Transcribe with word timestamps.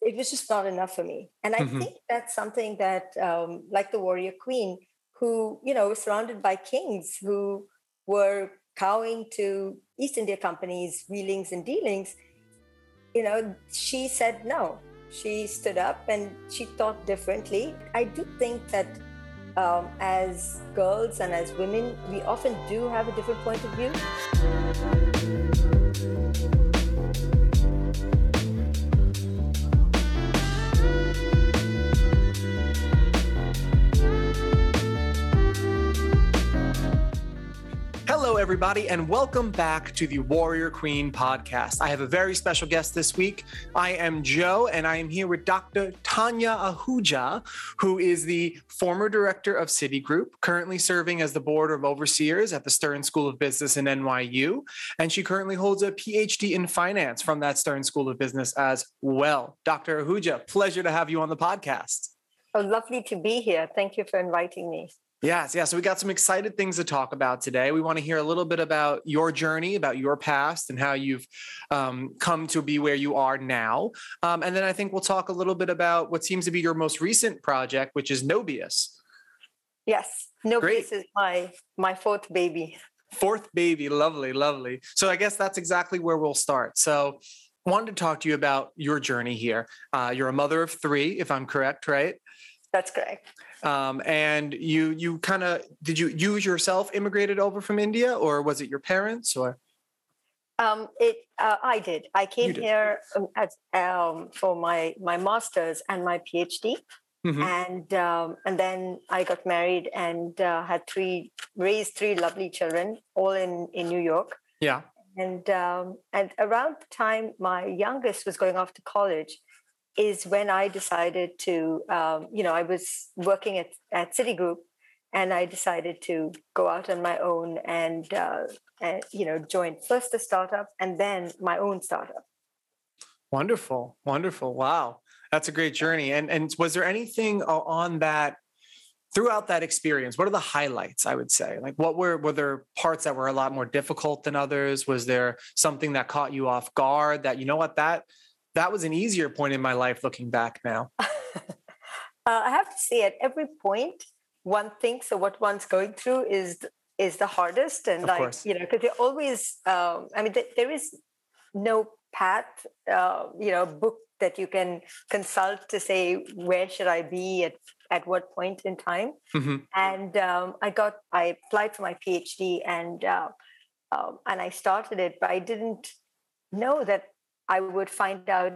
it 0.00 0.16
was 0.16 0.30
just 0.30 0.48
not 0.48 0.66
enough 0.66 0.94
for 0.94 1.04
me. 1.04 1.30
And 1.42 1.54
I 1.54 1.60
mm-hmm. 1.60 1.78
think 1.80 1.96
that's 2.08 2.34
something 2.34 2.76
that, 2.78 3.16
um, 3.20 3.64
like 3.70 3.90
the 3.90 3.98
warrior 3.98 4.32
queen, 4.40 4.78
who, 5.18 5.60
you 5.64 5.74
know, 5.74 5.88
was 5.88 5.98
surrounded 5.98 6.40
by 6.42 6.56
kings 6.56 7.18
who 7.20 7.66
were 8.06 8.50
cowing 8.76 9.26
to 9.34 9.76
East 9.98 10.16
India 10.16 10.36
Company's 10.36 11.04
wheelings 11.08 11.50
and 11.50 11.66
dealings, 11.66 12.14
you 13.14 13.24
know, 13.24 13.54
she 13.72 14.06
said 14.08 14.44
no. 14.44 14.78
She 15.10 15.46
stood 15.46 15.78
up 15.78 16.04
and 16.08 16.30
she 16.50 16.66
thought 16.66 17.04
differently. 17.06 17.74
I 17.94 18.04
do 18.04 18.26
think 18.38 18.66
that 18.68 18.86
um, 19.56 19.88
as 19.98 20.60
girls 20.74 21.20
and 21.20 21.32
as 21.32 21.52
women, 21.54 21.96
we 22.12 22.22
often 22.22 22.54
do 22.68 22.88
have 22.88 23.08
a 23.08 23.12
different 23.12 23.40
point 23.40 23.64
of 23.64 23.70
view. 23.72 23.90
Everybody, 38.48 38.88
and 38.88 39.06
welcome 39.06 39.50
back 39.50 39.94
to 39.96 40.06
the 40.06 40.20
Warrior 40.20 40.70
Queen 40.70 41.12
podcast. 41.12 41.82
I 41.82 41.88
have 41.88 42.00
a 42.00 42.06
very 42.06 42.34
special 42.34 42.66
guest 42.66 42.94
this 42.94 43.14
week. 43.14 43.44
I 43.74 43.90
am 43.90 44.22
Joe, 44.22 44.68
and 44.68 44.86
I 44.86 44.96
am 44.96 45.10
here 45.10 45.26
with 45.26 45.44
Dr. 45.44 45.92
Tania 46.02 46.56
Ahuja, 46.56 47.46
who 47.76 47.98
is 47.98 48.24
the 48.24 48.58
former 48.68 49.10
director 49.10 49.54
of 49.54 49.68
Citigroup, 49.68 50.28
currently 50.40 50.78
serving 50.78 51.20
as 51.20 51.34
the 51.34 51.40
board 51.40 51.70
of 51.70 51.84
overseers 51.84 52.54
at 52.54 52.64
the 52.64 52.70
Stern 52.70 53.02
School 53.02 53.28
of 53.28 53.38
Business 53.38 53.76
in 53.76 53.84
NYU. 53.84 54.62
And 54.98 55.12
she 55.12 55.22
currently 55.22 55.54
holds 55.54 55.82
a 55.82 55.92
PhD 55.92 56.52
in 56.52 56.66
finance 56.66 57.20
from 57.20 57.40
that 57.40 57.58
Stern 57.58 57.84
School 57.84 58.08
of 58.08 58.18
Business 58.18 58.54
as 58.54 58.86
well. 59.02 59.58
Dr. 59.66 60.02
Ahuja, 60.02 60.46
pleasure 60.46 60.82
to 60.82 60.90
have 60.90 61.10
you 61.10 61.20
on 61.20 61.28
the 61.28 61.36
podcast. 61.36 62.08
Oh, 62.54 62.62
lovely 62.62 63.02
to 63.08 63.16
be 63.16 63.42
here. 63.42 63.68
Thank 63.74 63.98
you 63.98 64.04
for 64.10 64.18
inviting 64.18 64.70
me. 64.70 64.88
Yes, 65.20 65.52
yeah. 65.52 65.64
So 65.64 65.76
we 65.76 65.82
got 65.82 65.98
some 65.98 66.10
excited 66.10 66.56
things 66.56 66.76
to 66.76 66.84
talk 66.84 67.12
about 67.12 67.40
today. 67.40 67.72
We 67.72 67.80
want 67.80 67.98
to 67.98 68.04
hear 68.04 68.18
a 68.18 68.22
little 68.22 68.44
bit 68.44 68.60
about 68.60 69.02
your 69.04 69.32
journey, 69.32 69.74
about 69.74 69.98
your 69.98 70.16
past, 70.16 70.70
and 70.70 70.78
how 70.78 70.92
you've 70.92 71.26
um, 71.72 72.14
come 72.20 72.46
to 72.48 72.62
be 72.62 72.78
where 72.78 72.94
you 72.94 73.16
are 73.16 73.36
now. 73.36 73.90
Um, 74.22 74.44
and 74.44 74.54
then 74.54 74.62
I 74.62 74.72
think 74.72 74.92
we'll 74.92 75.00
talk 75.00 75.28
a 75.28 75.32
little 75.32 75.56
bit 75.56 75.70
about 75.70 76.12
what 76.12 76.24
seems 76.24 76.44
to 76.44 76.52
be 76.52 76.60
your 76.60 76.74
most 76.74 77.00
recent 77.00 77.42
project, 77.42 77.96
which 77.96 78.12
is 78.12 78.22
Nobias. 78.22 78.90
Yes, 79.86 80.28
Nobias 80.46 80.60
Great. 80.60 80.92
is 80.92 81.04
my 81.16 81.52
my 81.76 81.94
fourth 81.94 82.32
baby. 82.32 82.78
Fourth 83.14 83.48
baby, 83.54 83.88
lovely, 83.88 84.32
lovely. 84.32 84.82
So 84.94 85.08
I 85.10 85.16
guess 85.16 85.34
that's 85.34 85.58
exactly 85.58 85.98
where 85.98 86.18
we'll 86.18 86.34
start. 86.34 86.78
So 86.78 87.20
wanted 87.66 87.96
to 87.96 88.00
talk 88.00 88.20
to 88.20 88.28
you 88.28 88.34
about 88.34 88.70
your 88.76 89.00
journey 89.00 89.34
here. 89.34 89.66
Uh, 89.92 90.12
you're 90.14 90.28
a 90.28 90.32
mother 90.32 90.62
of 90.62 90.70
three, 90.70 91.18
if 91.18 91.30
I'm 91.30 91.46
correct, 91.46 91.88
right? 91.88 92.16
That's 92.72 92.90
correct. 92.90 93.26
Um, 93.62 94.00
and 94.04 94.54
you 94.54 94.90
you 94.90 95.18
kind 95.18 95.42
of 95.42 95.62
did 95.82 95.98
you 95.98 96.08
you 96.08 96.36
yourself 96.36 96.90
immigrated 96.94 97.38
over 97.38 97.60
from 97.60 97.78
India, 97.78 98.16
or 98.16 98.42
was 98.42 98.60
it 98.60 98.68
your 98.68 98.78
parents, 98.78 99.36
or? 99.36 99.58
Um, 100.60 100.88
it 100.98 101.16
uh, 101.38 101.56
I 101.62 101.78
did. 101.78 102.06
I 102.14 102.26
came 102.26 102.52
did. 102.52 102.62
here 102.64 102.98
um, 103.16 103.28
as, 103.36 103.56
um, 103.72 104.30
for 104.34 104.56
my 104.56 104.94
my 105.00 105.16
master's 105.16 105.82
and 105.88 106.04
my 106.04 106.20
PhD, 106.20 106.76
mm-hmm. 107.26 107.42
and 107.42 107.94
um, 107.94 108.36
and 108.44 108.58
then 108.58 108.98
I 109.08 109.24
got 109.24 109.46
married 109.46 109.88
and 109.94 110.40
uh, 110.40 110.64
had 110.64 110.86
three 110.86 111.32
raised 111.56 111.94
three 111.94 112.14
lovely 112.14 112.50
children, 112.50 112.98
all 113.14 113.32
in 113.32 113.68
in 113.72 113.88
New 113.88 114.00
York. 114.00 114.36
Yeah. 114.60 114.82
And 115.16 115.48
um, 115.50 115.96
and 116.12 116.30
around 116.38 116.76
the 116.80 116.86
time 116.90 117.32
my 117.38 117.66
youngest 117.66 118.24
was 118.26 118.36
going 118.36 118.56
off 118.56 118.72
to 118.74 118.82
college, 118.82 119.38
is 119.98 120.24
when 120.24 120.48
I 120.48 120.68
decided 120.68 121.38
to, 121.40 121.82
um, 121.90 122.28
you 122.32 122.44
know, 122.44 122.54
I 122.54 122.62
was 122.62 123.08
working 123.16 123.58
at, 123.58 123.70
at 123.92 124.16
Citigroup 124.16 124.58
and 125.12 125.34
I 125.34 125.44
decided 125.44 126.00
to 126.02 126.32
go 126.54 126.68
out 126.68 126.88
on 126.88 127.02
my 127.02 127.18
own 127.18 127.58
and, 127.64 128.10
uh, 128.14 128.44
and, 128.80 129.02
you 129.12 129.26
know, 129.26 129.40
join 129.40 129.76
first 129.86 130.14
a 130.14 130.18
startup 130.20 130.68
and 130.78 131.00
then 131.00 131.32
my 131.40 131.58
own 131.58 131.82
startup. 131.82 132.24
Wonderful. 133.32 133.96
Wonderful. 134.04 134.54
Wow. 134.54 135.00
That's 135.32 135.48
a 135.48 135.52
great 135.52 135.74
journey. 135.74 136.12
And, 136.12 136.30
and 136.30 136.54
was 136.58 136.74
there 136.74 136.84
anything 136.84 137.42
on 137.42 137.98
that 137.98 138.36
throughout 139.14 139.48
that 139.48 139.62
experience 139.62 140.18
what 140.18 140.28
are 140.28 140.32
the 140.32 140.38
highlights 140.38 141.06
i 141.06 141.14
would 141.14 141.30
say 141.30 141.58
like 141.62 141.74
what 141.76 141.96
were 141.96 142.18
were 142.18 142.32
there 142.32 142.64
parts 142.76 143.04
that 143.04 143.16
were 143.16 143.26
a 143.26 143.32
lot 143.32 143.54
more 143.54 143.64
difficult 143.64 144.22
than 144.22 144.36
others 144.36 144.86
was 144.86 145.06
there 145.06 145.38
something 145.56 145.94
that 145.94 146.08
caught 146.08 146.32
you 146.32 146.46
off 146.46 146.74
guard 146.74 147.22
that 147.22 147.38
you 147.38 147.46
know 147.46 147.56
what 147.56 147.76
that 147.76 148.04
that 148.58 148.72
was 148.72 148.82
an 148.82 148.92
easier 148.92 149.28
point 149.28 149.52
in 149.52 149.60
my 149.60 149.72
life 149.72 150.02
looking 150.02 150.30
back 150.30 150.60
now. 150.64 150.90
uh, 150.98 151.04
I 152.26 152.50
have 152.50 152.68
to 152.68 152.80
say, 152.88 153.02
at 153.04 153.14
every 153.20 153.46
point, 153.62 154.02
one 154.42 154.72
thinks 154.80 155.10
that 155.10 155.18
what 155.18 155.40
one's 155.40 155.64
going 155.64 155.92
through 155.92 156.22
is 156.28 156.58
is 157.06 157.16
the 157.22 157.30
hardest, 157.38 157.86
and 157.86 158.02
of 158.02 158.08
like 158.08 158.18
course. 158.18 158.44
you 158.44 158.54
know, 158.54 158.64
because 158.66 158.80
they 158.80 158.94
always. 158.98 159.58
Um, 159.74 160.08
I 160.16 160.22
mean, 160.22 160.32
th- 160.32 160.52
there 160.56 160.70
is 160.78 160.84
no 161.54 161.76
path, 162.12 162.66
uh, 162.90 163.24
you 163.38 163.52
know, 163.52 163.64
book 163.64 163.98
that 164.18 164.38
you 164.40 164.48
can 164.48 164.80
consult 165.08 165.60
to 165.68 165.78
say 165.78 166.02
where 166.34 166.68
should 166.68 166.90
I 166.98 167.02
be 167.02 167.44
at 167.44 167.54
at 167.96 168.06
what 168.06 168.34
point 168.34 168.62
in 168.64 168.74
time. 168.76 169.10
Mm-hmm. 169.34 169.56
And 169.74 170.16
um, 170.16 170.54
I 170.66 170.70
got 170.70 170.94
I 171.12 171.36
applied 171.36 171.76
for 171.76 171.82
my 171.82 171.96
PhD 172.04 172.60
and 172.66 173.04
uh, 173.04 173.28
um, 173.92 174.18
and 174.26 174.40
I 174.42 174.48
started 174.48 174.98
it, 174.98 175.14
but 175.20 175.30
I 175.30 175.38
didn't 175.38 175.84
know 176.50 176.82
that 176.84 177.04
I 177.48 177.60
would 177.60 177.90
find 177.90 178.28
out 178.28 178.52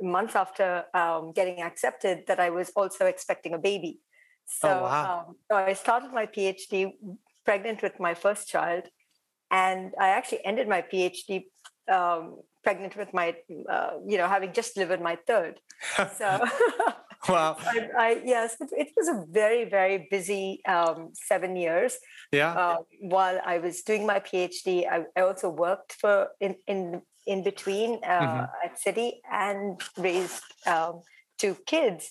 months 0.00 0.34
after 0.34 0.84
um, 0.94 1.32
getting 1.32 1.62
accepted 1.62 2.24
that 2.26 2.40
I 2.40 2.50
was 2.50 2.70
also 2.74 3.06
expecting 3.06 3.54
a 3.54 3.58
baby. 3.58 4.00
So, 4.46 4.68
oh, 4.68 4.82
wow. 4.82 5.24
um, 5.28 5.36
so 5.50 5.56
I 5.56 5.72
started 5.74 6.12
my 6.12 6.26
PhD 6.26 6.92
pregnant 7.44 7.82
with 7.82 7.98
my 8.00 8.14
first 8.14 8.48
child, 8.48 8.84
and 9.50 9.92
I 10.00 10.08
actually 10.08 10.44
ended 10.44 10.68
my 10.68 10.82
PhD 10.82 11.44
um, 11.92 12.40
pregnant 12.64 12.96
with 12.96 13.12
my, 13.12 13.36
uh, 13.68 13.92
you 14.06 14.18
know, 14.18 14.28
having 14.28 14.52
just 14.52 14.74
delivered 14.74 15.00
my 15.00 15.18
third. 15.26 15.60
So, 16.16 16.44
wow. 17.28 17.56
I, 17.58 17.88
I, 17.98 18.22
yes, 18.24 18.56
it, 18.60 18.68
it, 18.72 18.88
was 18.96 19.08
a 19.08 19.24
very, 19.28 19.64
very 19.68 20.06
busy 20.10 20.60
um, 20.66 21.10
seven 21.12 21.56
years. 21.56 21.98
Yeah. 22.32 22.52
Uh, 22.52 22.76
while 23.00 23.40
I 23.44 23.58
was 23.58 23.82
doing 23.82 24.06
my 24.06 24.20
PhD, 24.20 24.88
I, 24.88 25.04
I 25.16 25.22
also 25.22 25.50
worked 25.50 25.92
for 25.94 26.28
in 26.40 26.56
in 26.66 27.02
in 27.26 27.42
between 27.42 28.00
uh, 28.04 28.20
mm-hmm. 28.20 28.44
at 28.64 28.80
Citi 28.80 29.20
and 29.30 29.80
raised 29.96 30.42
um, 30.66 31.02
two 31.38 31.56
kids 31.66 32.10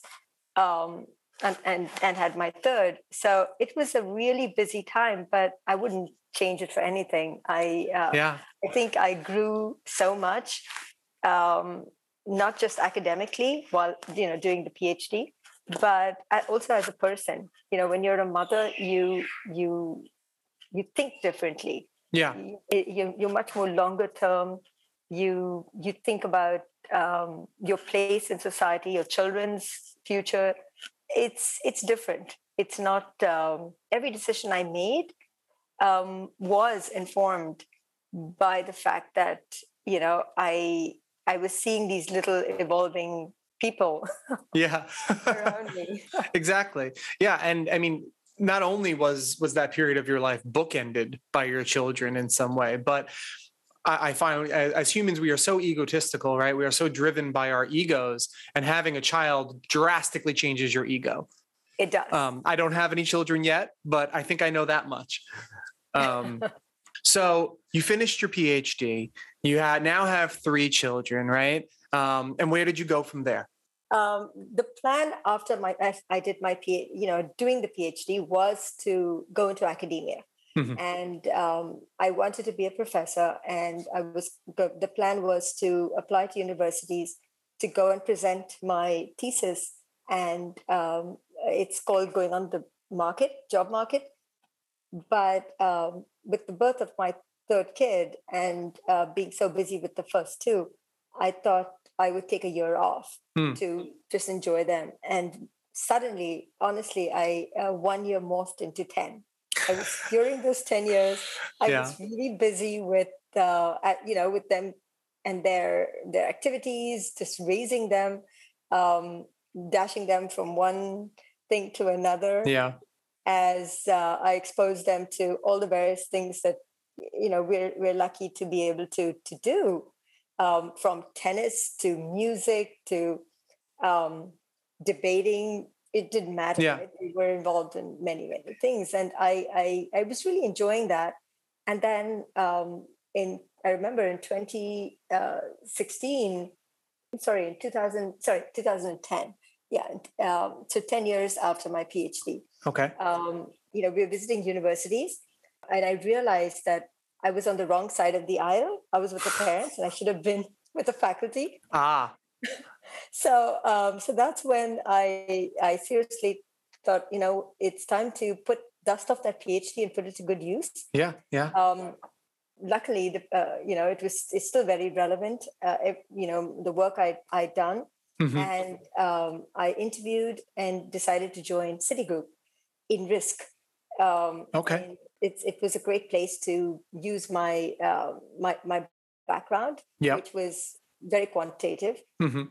um, 0.55 1.05
and, 1.43 1.57
and, 1.65 1.89
and 2.01 2.17
had 2.17 2.35
my 2.35 2.51
third. 2.63 2.99
So 3.11 3.47
it 3.59 3.73
was 3.75 3.95
a 3.95 4.03
really 4.03 4.53
busy 4.55 4.83
time, 4.83 5.27
but 5.31 5.53
I 5.67 5.75
wouldn't 5.75 6.11
change 6.33 6.61
it 6.61 6.71
for 6.71 6.81
anything. 6.81 7.41
I 7.47 7.87
uh, 7.93 8.11
yeah. 8.13 8.37
I 8.63 8.71
think 8.71 8.95
I 8.97 9.15
grew 9.15 9.77
so 9.85 10.15
much, 10.15 10.63
um, 11.23 11.85
not 12.25 12.59
just 12.59 12.79
academically 12.79 13.67
while 13.71 13.95
you 14.15 14.27
know 14.27 14.37
doing 14.37 14.63
the 14.63 14.69
PhD, 14.69 15.33
but 15.79 16.15
also 16.47 16.75
as 16.75 16.87
a 16.87 16.93
person. 16.93 17.49
You 17.71 17.77
know, 17.79 17.87
when 17.87 18.03
you're 18.03 18.19
a 18.19 18.25
mother, 18.25 18.71
you 18.77 19.25
you 19.51 20.05
you 20.71 20.83
think 20.95 21.13
differently. 21.21 21.89
Yeah, 22.11 22.35
you, 22.71 23.13
you're 23.17 23.29
much 23.29 23.55
more 23.55 23.69
longer 23.69 24.07
term 24.07 24.59
you 25.11 25.65
you 25.79 25.93
think 26.05 26.23
about 26.23 26.61
um, 26.93 27.47
your 27.59 27.77
place 27.77 28.31
in 28.31 28.39
society, 28.39 28.91
your 28.91 29.03
children's 29.03 29.97
future. 30.05 30.55
It's 31.09 31.59
it's 31.63 31.85
different. 31.85 32.37
It's 32.57 32.79
not 32.79 33.21
um, 33.23 33.73
every 33.91 34.09
decision 34.11 34.51
I 34.53 34.63
made 34.63 35.07
um, 35.81 36.29
was 36.39 36.89
informed 36.89 37.65
by 38.13 38.61
the 38.61 38.73
fact 38.73 39.15
that 39.15 39.41
you 39.85 39.99
know 39.99 40.23
I 40.37 40.93
I 41.27 41.37
was 41.37 41.51
seeing 41.51 41.89
these 41.89 42.09
little 42.09 42.41
evolving 42.47 43.33
people. 43.59 44.07
yeah, 44.53 44.85
around 45.27 45.73
me. 45.75 46.03
exactly. 46.33 46.91
Yeah, 47.19 47.37
and 47.43 47.69
I 47.69 47.79
mean 47.79 48.09
not 48.39 48.63
only 48.63 48.93
was 48.93 49.37
was 49.41 49.55
that 49.55 49.73
period 49.73 49.97
of 49.97 50.07
your 50.07 50.21
life 50.21 50.41
bookended 50.43 51.19
by 51.33 51.43
your 51.43 51.63
children 51.63 52.15
in 52.15 52.27
some 52.27 52.55
way 52.55 52.75
but 52.75 53.07
I 53.83 54.13
find 54.13 54.51
as 54.51 54.91
humans, 54.91 55.19
we 55.19 55.31
are 55.31 55.37
so 55.37 55.59
egotistical, 55.59 56.37
right? 56.37 56.55
We 56.55 56.65
are 56.65 56.71
so 56.71 56.87
driven 56.87 57.31
by 57.31 57.51
our 57.51 57.65
egos, 57.65 58.29
and 58.53 58.63
having 58.63 58.97
a 58.97 59.01
child 59.01 59.61
drastically 59.67 60.33
changes 60.33 60.73
your 60.73 60.85
ego. 60.85 61.27
It 61.79 61.89
does. 61.89 62.11
Um, 62.13 62.43
I 62.45 62.55
don't 62.55 62.73
have 62.73 62.91
any 62.91 63.03
children 63.03 63.43
yet, 63.43 63.71
but 63.83 64.13
I 64.13 64.21
think 64.21 64.43
I 64.43 64.51
know 64.51 64.65
that 64.65 64.87
much. 64.87 65.23
Um, 65.95 66.43
so 67.03 67.57
you 67.73 67.81
finished 67.81 68.21
your 68.21 68.29
PhD. 68.29 69.11
You 69.41 69.57
had, 69.57 69.81
now 69.81 70.05
have 70.05 70.33
three 70.33 70.69
children, 70.69 71.25
right? 71.25 71.67
Um, 71.91 72.35
and 72.37 72.51
where 72.51 72.65
did 72.65 72.77
you 72.77 72.85
go 72.85 73.01
from 73.01 73.23
there? 73.23 73.49
Um, 73.89 74.29
the 74.55 74.65
plan 74.79 75.11
after 75.25 75.57
my 75.57 75.75
I 76.09 76.19
did 76.21 76.37
my 76.39 76.55
PhD, 76.55 76.87
you 76.93 77.07
know, 77.07 77.29
doing 77.37 77.61
the 77.61 77.67
PhD 77.67 78.25
was 78.25 78.73
to 78.83 79.25
go 79.33 79.49
into 79.49 79.65
academia. 79.65 80.21
Mm-hmm. 80.57 80.79
And 80.79 81.27
um, 81.27 81.81
I 81.99 82.11
wanted 82.11 82.45
to 82.45 82.51
be 82.51 82.65
a 82.65 82.71
professor, 82.71 83.35
and 83.47 83.85
I 83.95 84.01
was 84.01 84.31
the 84.57 84.91
plan 84.95 85.21
was 85.23 85.53
to 85.59 85.91
apply 85.97 86.27
to 86.27 86.39
universities 86.39 87.17
to 87.59 87.67
go 87.67 87.91
and 87.91 88.03
present 88.03 88.57
my 88.61 89.07
thesis, 89.17 89.73
and 90.09 90.57
um, 90.67 91.17
it's 91.45 91.79
called 91.79 92.11
Going 92.13 92.33
on 92.33 92.49
the 92.49 92.63
Market, 92.91 93.31
Job 93.49 93.71
Market. 93.71 94.03
But 95.09 95.51
um, 95.59 96.05
with 96.25 96.47
the 96.47 96.53
birth 96.53 96.81
of 96.81 96.91
my 96.99 97.15
third 97.49 97.67
kid 97.75 98.15
and 98.31 98.77
uh, 98.89 99.05
being 99.15 99.31
so 99.31 99.47
busy 99.47 99.79
with 99.79 99.95
the 99.95 100.03
first 100.03 100.41
two, 100.41 100.71
I 101.19 101.31
thought 101.31 101.71
I 101.97 102.11
would 102.11 102.27
take 102.27 102.43
a 102.43 102.49
year 102.49 102.75
off 102.75 103.19
hmm. 103.37 103.53
to 103.53 103.89
just 104.11 104.27
enjoy 104.27 104.63
them. 104.63 104.91
And 105.07 105.47
suddenly, 105.73 106.49
honestly, 106.59 107.11
I 107.13 107.47
uh, 107.59 107.73
one 107.73 108.05
year 108.05 108.19
morphed 108.19 108.61
into 108.61 108.83
10. 108.83 109.23
I 109.69 109.73
was 109.73 109.99
during 110.09 110.41
those 110.41 110.61
10 110.63 110.85
years, 110.85 111.19
I 111.59 111.67
yeah. 111.67 111.81
was 111.81 111.99
really 111.99 112.37
busy 112.39 112.81
with, 112.81 113.09
uh, 113.35 113.75
you 114.05 114.15
know, 114.15 114.29
with 114.29 114.47
them 114.49 114.73
and 115.25 115.43
their, 115.43 115.87
their 116.11 116.27
activities, 116.27 117.11
just 117.17 117.39
raising 117.39 117.89
them, 117.89 118.21
um, 118.71 119.25
dashing 119.69 120.07
them 120.07 120.29
from 120.29 120.55
one 120.55 121.11
thing 121.49 121.71
to 121.75 121.87
another. 121.87 122.43
Yeah. 122.45 122.73
As 123.25 123.81
uh, 123.87 124.17
I 124.21 124.33
exposed 124.33 124.85
them 124.85 125.07
to 125.17 125.37
all 125.43 125.59
the 125.59 125.67
various 125.67 126.07
things 126.09 126.41
that, 126.41 126.55
you 126.97 127.29
know, 127.29 127.43
we're, 127.43 127.71
we're 127.77 127.93
lucky 127.93 128.29
to 128.37 128.45
be 128.45 128.67
able 128.67 128.87
to, 128.87 129.13
to 129.25 129.35
do 129.43 129.91
um, 130.39 130.71
from 130.75 131.03
tennis 131.15 131.75
to 131.81 131.95
music 131.97 132.79
to 132.87 133.19
um, 133.83 134.31
debating 134.83 135.67
it 135.93 136.11
didn't 136.11 136.35
matter. 136.35 136.61
Yeah. 136.61 136.79
We 136.99 137.13
were 137.15 137.29
involved 137.29 137.75
in 137.75 137.97
many, 138.01 138.27
many 138.27 138.57
things. 138.59 138.93
And 138.93 139.11
I, 139.19 139.47
I, 139.53 139.87
I 139.95 140.03
was 140.03 140.25
really 140.25 140.45
enjoying 140.45 140.89
that. 140.89 141.13
And 141.67 141.81
then 141.81 142.25
um, 142.35 142.85
in, 143.13 143.39
I 143.65 143.71
remember 143.71 144.07
in 144.07 144.19
2016, 144.19 144.91
uh, 145.13 147.17
sorry, 147.19 147.47
in 147.47 147.57
2000, 147.61 148.13
sorry, 148.19 148.43
2010. 148.55 149.33
Yeah. 149.69 149.87
Um, 150.25 150.63
so 150.69 150.81
10 150.81 151.05
years 151.05 151.37
after 151.37 151.69
my 151.69 151.83
PhD. 151.83 152.43
Okay. 152.65 152.91
Um, 152.99 153.47
you 153.73 153.83
know, 153.83 153.89
we 153.89 154.01
were 154.01 154.09
visiting 154.09 154.45
universities 154.45 155.21
and 155.69 155.85
I 155.85 156.01
realized 156.03 156.63
that 156.65 156.89
I 157.23 157.31
was 157.31 157.47
on 157.47 157.57
the 157.57 157.67
wrong 157.67 157.89
side 157.89 158.15
of 158.15 158.27
the 158.27 158.39
aisle. 158.39 158.79
I 158.91 158.99
was 158.99 159.13
with 159.13 159.23
the 159.23 159.29
parents 159.29 159.77
and 159.77 159.85
I 159.85 159.89
should 159.89 160.07
have 160.07 160.23
been 160.23 160.45
with 160.73 160.87
the 160.87 160.93
faculty. 160.93 161.61
Ah. 161.71 162.15
So 163.11 163.57
um, 163.65 163.99
so 163.99 164.13
that's 164.13 164.43
when 164.43 164.79
I 164.85 165.51
I 165.61 165.77
seriously 165.77 166.41
thought, 166.85 167.05
you 167.11 167.19
know, 167.19 167.53
it's 167.59 167.85
time 167.85 168.11
to 168.13 168.35
put 168.35 168.59
dust 168.85 169.11
off 169.11 169.23
that 169.23 169.41
PhD 169.43 169.83
and 169.83 169.93
put 169.93 170.07
it 170.07 170.15
to 170.15 170.23
good 170.23 170.41
use. 170.41 170.71
Yeah, 170.93 171.13
yeah. 171.31 171.51
Um, 171.51 171.95
luckily, 172.61 173.09
the, 173.09 173.37
uh, 173.37 173.57
you 173.65 173.75
know, 173.75 173.87
it 173.87 174.01
was 174.01 174.27
it's 174.31 174.47
still 174.47 174.65
very 174.65 174.91
relevant. 174.91 175.45
Uh, 175.63 175.77
if, 175.83 175.97
you 176.13 176.27
know, 176.27 176.61
the 176.63 176.71
work 176.71 176.95
I 176.97 177.17
I'd 177.31 177.53
done, 177.53 177.85
mm-hmm. 178.21 178.37
and 178.37 178.77
um, 178.97 179.45
I 179.55 179.71
interviewed 179.77 180.41
and 180.57 180.91
decided 180.91 181.33
to 181.35 181.41
join 181.41 181.77
Citigroup 181.77 182.25
in 182.89 183.07
risk. 183.07 183.43
Um, 183.99 184.47
okay. 184.53 184.97
It, 185.21 185.39
it 185.45 185.57
was 185.61 185.75
a 185.75 185.79
great 185.79 186.09
place 186.09 186.39
to 186.45 186.79
use 186.93 187.29
my 187.29 187.75
uh, 187.83 188.13
my 188.39 188.57
my 188.65 188.87
background, 189.27 189.79
yep. 189.99 190.15
which 190.15 190.33
was 190.33 190.77
very 191.01 191.27
quantitative. 191.27 192.01
Mm-hmm. 192.21 192.43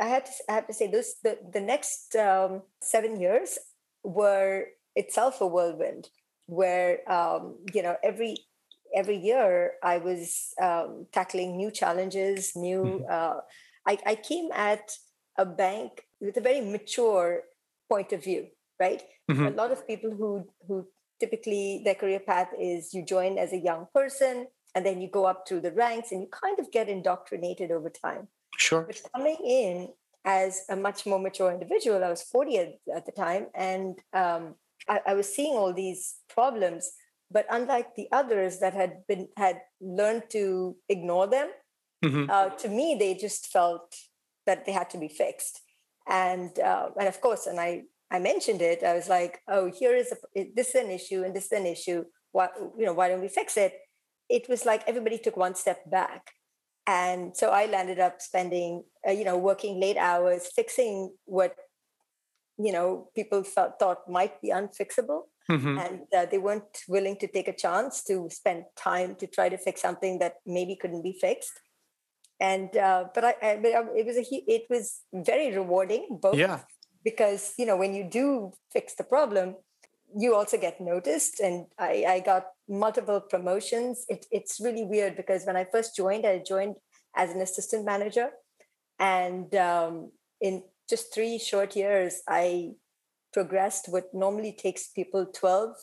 I 0.00 0.06
had 0.06 0.26
to 0.26 0.32
I 0.48 0.52
have 0.54 0.66
to 0.66 0.72
say 0.72 0.86
this 0.86 1.16
the 1.22 1.38
the 1.52 1.60
next 1.60 2.16
um, 2.16 2.62
seven 2.80 3.20
years 3.20 3.58
were 4.02 4.66
itself 4.94 5.40
a 5.40 5.46
whirlwind, 5.46 6.08
where 6.46 7.00
um, 7.10 7.58
you 7.74 7.82
know 7.82 7.96
every 8.02 8.36
every 8.94 9.16
year 9.16 9.72
I 9.82 9.98
was 9.98 10.54
um, 10.60 11.06
tackling 11.12 11.56
new 11.56 11.70
challenges, 11.70 12.52
new. 12.56 12.82
Mm-hmm. 12.82 13.04
Uh, 13.10 13.40
I, 13.86 13.98
I 14.04 14.14
came 14.16 14.50
at 14.52 14.90
a 15.38 15.44
bank 15.46 16.02
with 16.20 16.36
a 16.36 16.40
very 16.40 16.60
mature 16.60 17.42
point 17.88 18.12
of 18.12 18.24
view, 18.24 18.46
right? 18.80 19.02
Mm-hmm. 19.30 19.46
A 19.46 19.50
lot 19.50 19.72
of 19.72 19.86
people 19.86 20.10
who 20.10 20.48
who 20.66 20.86
typically 21.20 21.82
their 21.84 21.94
career 21.94 22.20
path 22.20 22.48
is 22.58 22.94
you 22.94 23.04
join 23.04 23.38
as 23.38 23.52
a 23.52 23.58
young 23.58 23.86
person 23.94 24.46
and 24.74 24.84
then 24.84 25.00
you 25.00 25.08
go 25.08 25.24
up 25.24 25.48
through 25.48 25.60
the 25.60 25.72
ranks 25.72 26.12
and 26.12 26.20
you 26.22 26.28
kind 26.28 26.58
of 26.58 26.70
get 26.70 26.88
indoctrinated 26.88 27.70
over 27.70 27.90
time. 27.90 28.28
Sure. 28.56 28.82
But 28.82 29.00
coming 29.14 29.36
in 29.44 29.88
as 30.24 30.62
a 30.68 30.76
much 30.76 31.06
more 31.06 31.18
mature 31.18 31.52
individual, 31.52 32.02
I 32.02 32.10
was 32.10 32.22
40 32.22 32.58
at, 32.58 32.68
at 32.94 33.06
the 33.06 33.12
time, 33.12 33.46
and 33.54 33.98
um, 34.12 34.54
I, 34.88 35.00
I, 35.08 35.14
was 35.14 35.32
seeing 35.32 35.54
all 35.54 35.72
these 35.72 36.16
problems. 36.28 36.90
But 37.30 37.46
unlike 37.50 37.94
the 37.96 38.08
others 38.12 38.58
that 38.60 38.74
had 38.74 39.06
been 39.08 39.28
had 39.36 39.60
learned 39.80 40.24
to 40.30 40.76
ignore 40.88 41.26
them, 41.26 41.48
mm-hmm. 42.04 42.30
uh, 42.30 42.50
to 42.50 42.68
me 42.68 42.96
they 42.98 43.14
just 43.14 43.48
felt 43.48 43.94
that 44.46 44.64
they 44.64 44.72
had 44.72 44.90
to 44.90 44.98
be 44.98 45.08
fixed. 45.08 45.60
And 46.08 46.56
uh, 46.58 46.90
and 46.98 47.08
of 47.08 47.20
course, 47.20 47.46
and 47.46 47.60
I 47.60 47.82
I 48.10 48.18
mentioned 48.20 48.62
it. 48.62 48.82
I 48.82 48.94
was 48.94 49.08
like, 49.08 49.40
oh, 49.48 49.70
here 49.70 49.94
is 49.94 50.12
a 50.12 50.46
this 50.54 50.74
is 50.74 50.84
an 50.84 50.90
issue, 50.90 51.24
and 51.24 51.34
this 51.34 51.46
is 51.46 51.52
an 51.52 51.66
issue. 51.66 52.04
Why 52.32 52.48
you 52.78 52.86
know 52.86 52.94
why 52.94 53.08
don't 53.08 53.20
we 53.20 53.28
fix 53.28 53.56
it? 53.56 53.74
it 54.28 54.48
was 54.48 54.64
like 54.64 54.82
everybody 54.86 55.18
took 55.18 55.36
one 55.36 55.54
step 55.54 55.88
back 55.90 56.32
and 56.86 57.36
so 57.36 57.50
i 57.50 57.66
landed 57.66 57.98
up 57.98 58.20
spending 58.20 58.84
uh, 59.06 59.10
you 59.10 59.24
know 59.24 59.36
working 59.36 59.80
late 59.80 59.96
hours 59.96 60.48
fixing 60.54 61.12
what 61.24 61.54
you 62.58 62.72
know 62.72 63.08
people 63.14 63.42
thought, 63.42 63.78
thought 63.78 64.08
might 64.08 64.40
be 64.40 64.50
unfixable. 64.50 65.22
Mm-hmm. 65.48 65.78
and 65.78 66.00
uh, 66.12 66.26
they 66.28 66.38
weren't 66.38 66.82
willing 66.88 67.16
to 67.18 67.28
take 67.28 67.46
a 67.46 67.54
chance 67.54 68.02
to 68.02 68.28
spend 68.32 68.64
time 68.76 69.14
to 69.14 69.28
try 69.28 69.48
to 69.48 69.56
fix 69.56 69.80
something 69.80 70.18
that 70.18 70.38
maybe 70.44 70.74
couldn't 70.74 71.04
be 71.04 71.16
fixed. 71.20 71.52
And 72.40 72.76
uh, 72.76 73.04
but 73.14 73.24
I, 73.24 73.34
I, 73.40 73.60
it 73.94 74.06
was 74.06 74.16
a 74.16 74.24
it 74.28 74.64
was 74.68 75.02
very 75.14 75.56
rewarding 75.56 76.18
both 76.20 76.34
yeah. 76.34 76.62
because 77.04 77.54
you 77.58 77.64
know 77.64 77.76
when 77.76 77.94
you 77.94 78.02
do 78.10 78.54
fix 78.72 78.96
the 78.96 79.04
problem 79.04 79.54
you 80.14 80.34
also 80.34 80.58
get 80.58 80.80
noticed 80.80 81.40
and 81.40 81.66
I, 81.78 82.04
I 82.06 82.20
got 82.20 82.46
multiple 82.68 83.20
promotions. 83.20 84.04
It, 84.08 84.26
it's 84.30 84.60
really 84.60 84.84
weird 84.84 85.16
because 85.16 85.44
when 85.44 85.56
I 85.56 85.64
first 85.64 85.96
joined, 85.96 86.26
I 86.26 86.42
joined 86.46 86.76
as 87.16 87.30
an 87.30 87.40
assistant 87.40 87.84
manager. 87.84 88.30
And 88.98 89.54
um, 89.54 90.12
in 90.40 90.62
just 90.88 91.12
three 91.12 91.38
short 91.38 91.76
years, 91.76 92.22
I 92.28 92.72
progressed 93.32 93.88
what 93.88 94.14
normally 94.14 94.52
takes 94.52 94.88
people 94.88 95.26
12 95.26 95.74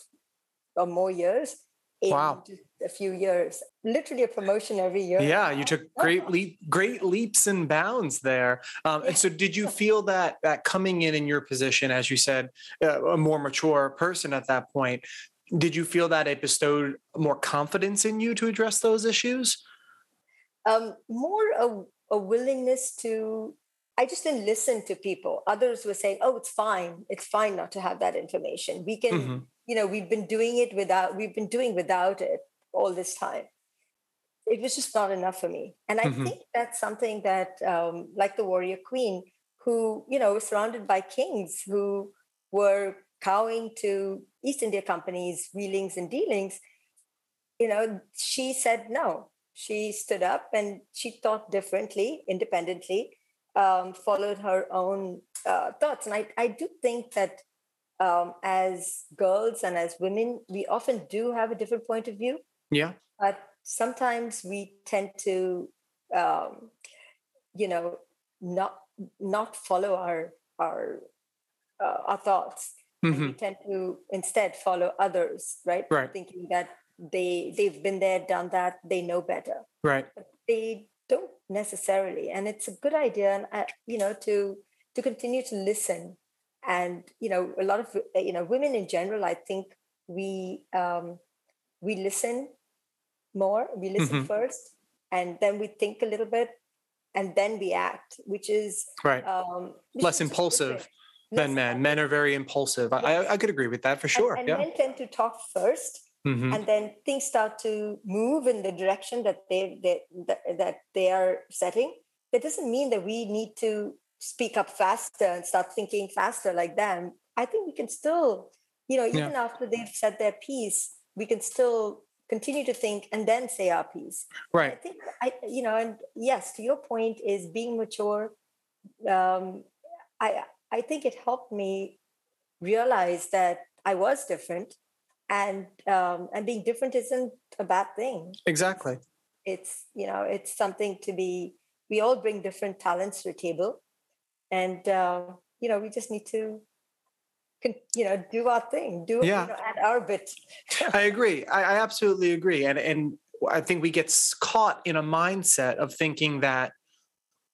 or 0.75 0.87
more 0.87 1.11
years 1.11 1.57
in 2.03 2.11
wow. 2.11 2.44
a 2.83 2.89
few 2.89 3.13
years. 3.13 3.63
Literally 3.83 4.23
a 4.23 4.27
promotion 4.27 4.79
every 4.79 5.03
year. 5.03 5.21
Yeah, 5.21 5.51
you 5.51 5.63
took 5.63 5.81
great 5.95 6.29
leap, 6.29 6.59
great 6.69 7.01
leaps 7.03 7.47
and 7.47 7.67
bounds 7.67 8.19
there. 8.19 8.61
Um, 8.83 9.03
and 9.03 9.17
so, 9.17 9.29
did 9.29 9.55
you 9.55 9.67
feel 9.81 10.01
that 10.03 10.38
that 10.44 10.65
coming 10.65 11.03
in 11.03 11.15
in 11.15 11.25
your 11.25 11.42
position, 11.42 11.92
as 11.92 12.11
you 12.11 12.18
said, 12.18 12.49
uh, 12.83 13.04
a 13.06 13.18
more 13.18 13.39
mature 13.39 13.92
person 13.92 14.33
at 14.33 14.47
that 14.47 14.71
point, 14.73 15.06
did 15.57 15.75
you 15.75 15.85
feel 15.85 16.09
that 16.09 16.28
it 16.28 16.42
bestowed 16.42 16.95
more 17.16 17.37
confidence 17.37 18.04
in 18.04 18.19
you 18.19 18.35
to 18.35 18.47
address 18.47 18.80
those 18.80 19.06
issues? 19.06 19.63
Um, 20.66 20.95
more 21.09 21.51
a, 21.59 21.83
a 22.11 22.18
willingness 22.18 22.95
to. 22.97 23.56
I 23.95 24.07
just 24.07 24.23
didn't 24.23 24.45
listen 24.45 24.83
to 24.87 24.95
people. 24.95 25.44
Others 25.47 25.85
were 25.85 25.94
saying, 25.94 26.18
"Oh, 26.21 26.35
it's 26.35 26.49
fine. 26.49 27.06
It's 27.09 27.25
fine 27.25 27.56
not 27.56 27.71
to 27.73 27.81
have 27.81 27.99
that 27.99 28.16
information. 28.16 28.83
We 28.85 28.97
can, 28.97 29.13
mm-hmm. 29.13 29.37
You 29.67 29.75
know, 29.75 29.87
we've 29.87 30.09
been 30.09 30.27
doing 30.27 30.57
it 30.57 30.75
without. 30.75 31.15
We've 31.15 31.35
been 31.35 31.49
doing 31.49 31.75
without 31.75 32.21
it 32.21 32.39
all 32.71 32.93
this 32.93 33.15
time." 33.15 33.45
It 34.45 34.61
was 34.61 34.75
just 34.75 34.93
not 34.93 35.11
enough 35.11 35.39
for 35.39 35.49
me, 35.49 35.75
and 35.87 35.99
I 35.99 36.05
mm-hmm. 36.05 36.25
think 36.25 36.41
that's 36.53 36.79
something 36.79 37.21
that, 37.23 37.61
um, 37.65 38.09
like 38.15 38.35
the 38.35 38.43
warrior 38.43 38.77
queen, 38.85 39.23
who 39.63 40.05
you 40.09 40.19
know, 40.19 40.33
was 40.33 40.43
surrounded 40.43 40.85
by 40.87 41.01
kings 41.01 41.63
who 41.65 42.11
were 42.51 42.97
cowing 43.21 43.71
to 43.79 44.21
East 44.43 44.61
India 44.61 44.81
Company's 44.81 45.49
wheelings 45.53 45.95
and 45.97 46.11
dealings, 46.11 46.59
you 47.59 47.67
know, 47.67 48.01
she 48.15 48.53
said 48.53 48.87
no. 48.89 49.29
She 49.53 49.91
stood 49.91 50.23
up 50.23 50.49
and 50.53 50.81
she 50.93 51.19
thought 51.23 51.51
differently, 51.51 52.23
independently, 52.27 53.17
um, 53.55 53.93
followed 53.93 54.39
her 54.39 54.65
own 54.71 55.21
uh, 55.45 55.71
thoughts. 55.79 56.05
And 56.05 56.15
I, 56.15 56.27
I 56.37 56.47
do 56.47 56.67
think 56.81 57.13
that 57.13 57.39
um, 58.04 58.33
as 58.44 59.06
girls 59.16 59.64
and 59.64 59.78
as 59.78 59.95
women, 60.00 60.42
we 60.50 60.66
often 60.68 61.04
do 61.10 61.31
have 61.31 61.52
a 61.52 61.56
different 61.56 61.88
point 61.88 62.07
of 62.07 62.18
view. 62.18 62.40
Yeah. 62.72 62.94
But 63.19 63.40
sometimes 63.64 64.44
we 64.44 64.74
tend 64.86 65.12
to, 65.19 65.69
um, 66.16 66.69
you 67.56 67.68
know, 67.68 68.00
not 68.42 68.80
not 69.19 69.56
follow 69.56 69.95
our 69.95 70.33
our 70.60 71.00
uh, 71.83 71.98
our 72.06 72.18
thoughts 72.18 72.74
mm-hmm. 73.04 73.28
we 73.28 73.33
tend 73.33 73.56
to 73.66 73.98
instead 74.12 74.56
follow 74.56 74.92
others 75.00 75.57
right 75.66 75.86
right 75.90 76.14
thinking 76.14 76.48
that 76.52 76.69
they 77.12 77.54
they've 77.57 77.81
been 77.81 78.00
there 78.00 78.24
done 78.28 78.50
that 78.50 78.78
they 78.86 79.02
know 79.02 79.22
better 79.22 79.66
right 79.83 80.06
but 80.16 80.28
they 80.48 80.86
don't 81.10 81.31
necessarily 81.50 82.30
and 82.30 82.48
it's 82.48 82.68
a 82.68 82.78
good 82.83 82.94
idea 82.94 83.33
and 83.33 83.45
uh, 83.52 83.64
you 83.88 83.98
know 83.98 84.14
to 84.14 84.57
to 84.94 85.02
continue 85.02 85.42
to 85.42 85.56
listen 85.56 86.16
and 86.67 87.03
you 87.19 87.29
know 87.29 87.53
a 87.59 87.63
lot 87.63 87.79
of 87.79 87.87
uh, 87.95 88.19
you 88.19 88.33
know 88.33 88.43
women 88.43 88.75
in 88.75 88.87
general 88.87 89.23
i 89.25 89.33
think 89.33 89.67
we 90.07 90.61
um 90.75 91.19
we 91.81 91.95
listen 91.95 92.49
more 93.35 93.67
we 93.75 93.89
listen 93.89 94.17
mm-hmm. 94.17 94.25
first 94.25 94.71
and 95.11 95.37
then 95.41 95.59
we 95.59 95.67
think 95.67 96.01
a 96.01 96.05
little 96.05 96.25
bit 96.25 96.49
and 97.15 97.35
then 97.35 97.59
we 97.59 97.73
act, 97.73 98.19
which 98.25 98.49
is 98.49 98.85
right 99.03 99.25
um, 99.27 99.73
less 99.95 100.21
impulsive 100.21 100.87
than 101.31 101.53
men. 101.53 101.81
Men 101.81 101.99
are 101.99 102.07
very 102.07 102.33
impulsive. 102.35 102.89
Yes. 102.91 103.03
I, 103.03 103.33
I 103.33 103.37
could 103.37 103.49
agree 103.49 103.67
with 103.67 103.81
that 103.83 104.01
for 104.01 104.07
sure. 104.07 104.33
And, 104.33 104.41
and 104.41 104.47
yeah. 104.49 104.57
men 104.57 104.75
tend 104.75 104.97
to 104.97 105.07
talk 105.07 105.39
1st 105.55 105.93
mm-hmm. 106.27 106.53
and 106.53 106.65
then 106.65 106.91
things 107.05 107.23
start 107.23 107.59
to 107.59 107.99
move 108.05 108.47
in 108.47 108.61
the 108.63 108.71
direction 108.71 109.23
that 109.23 109.43
they, 109.49 109.79
they 109.81 110.01
that, 110.27 110.39
that 110.57 110.75
they 110.93 111.11
are 111.11 111.39
setting. 111.49 111.93
That 112.31 112.41
doesn't 112.41 112.69
mean 112.69 112.89
that 112.89 113.05
we 113.05 113.25
need 113.25 113.53
to 113.59 113.93
speak 114.23 114.56
up 114.56 114.69
faster 114.69 115.25
and 115.25 115.45
start 115.45 115.73
thinking 115.73 116.07
faster 116.07 116.53
like 116.53 116.77
them. 116.77 117.11
I 117.35 117.45
think 117.45 117.68
we 117.68 117.73
can 117.73 117.89
still, 117.89 118.51
you 118.87 118.95
know, 118.97 119.06
even 119.06 119.31
yeah. 119.31 119.44
after 119.44 119.68
they've 119.68 119.92
said 119.92 120.15
their 120.18 120.31
piece, 120.31 120.95
we 121.15 121.25
can 121.25 121.42
still 121.42 122.03
continue 122.30 122.65
to 122.65 122.73
think 122.73 123.09
and 123.11 123.27
then 123.27 123.49
say 123.49 123.69
our 123.69 123.83
piece. 123.83 124.25
Right. 124.53 124.73
I 124.73 124.75
think 124.75 124.95
I, 125.21 125.31
you 125.47 125.61
know, 125.61 125.75
and 125.75 125.95
yes, 126.15 126.53
to 126.53 126.61
your 126.61 126.77
point 126.77 127.19
is 127.25 127.47
being 127.47 127.77
mature. 127.77 128.31
Um, 129.07 129.65
I 130.21 130.44
I 130.71 130.81
think 130.81 131.03
it 131.03 131.15
helped 131.25 131.51
me 131.51 131.99
realize 132.61 133.30
that 133.31 133.59
I 133.85 133.95
was 133.95 134.25
different, 134.25 134.75
and 135.30 135.68
um, 135.85 136.30
and 136.33 136.45
being 136.45 136.63
different 136.63 136.95
isn't 136.95 137.33
a 137.59 137.65
bad 137.65 137.87
thing. 137.97 138.33
Exactly. 138.45 138.99
It's 139.45 139.83
you 139.94 140.07
know 140.07 140.21
it's 140.23 140.56
something 140.56 140.97
to 141.03 141.11
be. 141.11 141.56
We 141.89 141.99
all 141.99 142.15
bring 142.15 142.42
different 142.42 142.80
talents 142.80 143.21
to 143.23 143.30
the 143.33 143.37
table, 143.37 143.82
and 144.54 144.88
uh, 144.88 145.24
you 145.60 145.68
know 145.68 145.80
we 145.80 145.90
just 145.90 146.12
need 146.12 146.26
to 146.28 146.62
you 147.95 148.06
know 148.06 148.24
do 148.31 148.48
our 148.48 148.64
thing 148.72 149.06
do 149.06 149.22
yeah. 149.24 149.44
you 149.44 149.48
know, 149.48 149.56
add 149.66 149.83
our 149.83 150.02
bit. 150.02 150.30
I 150.94 151.02
agree. 151.14 151.45
I, 151.45 151.76
I 151.76 151.76
absolutely 151.81 152.31
agree. 152.33 152.66
And 152.66 152.78
and 152.78 153.18
i 153.52 153.60
think 153.60 153.81
we 153.81 153.92
get 153.92 154.10
caught 154.40 154.80
in 154.86 154.95
a 154.95 155.04
mindset 155.04 155.76
of 155.76 155.94
thinking 155.94 156.40
that 156.40 156.72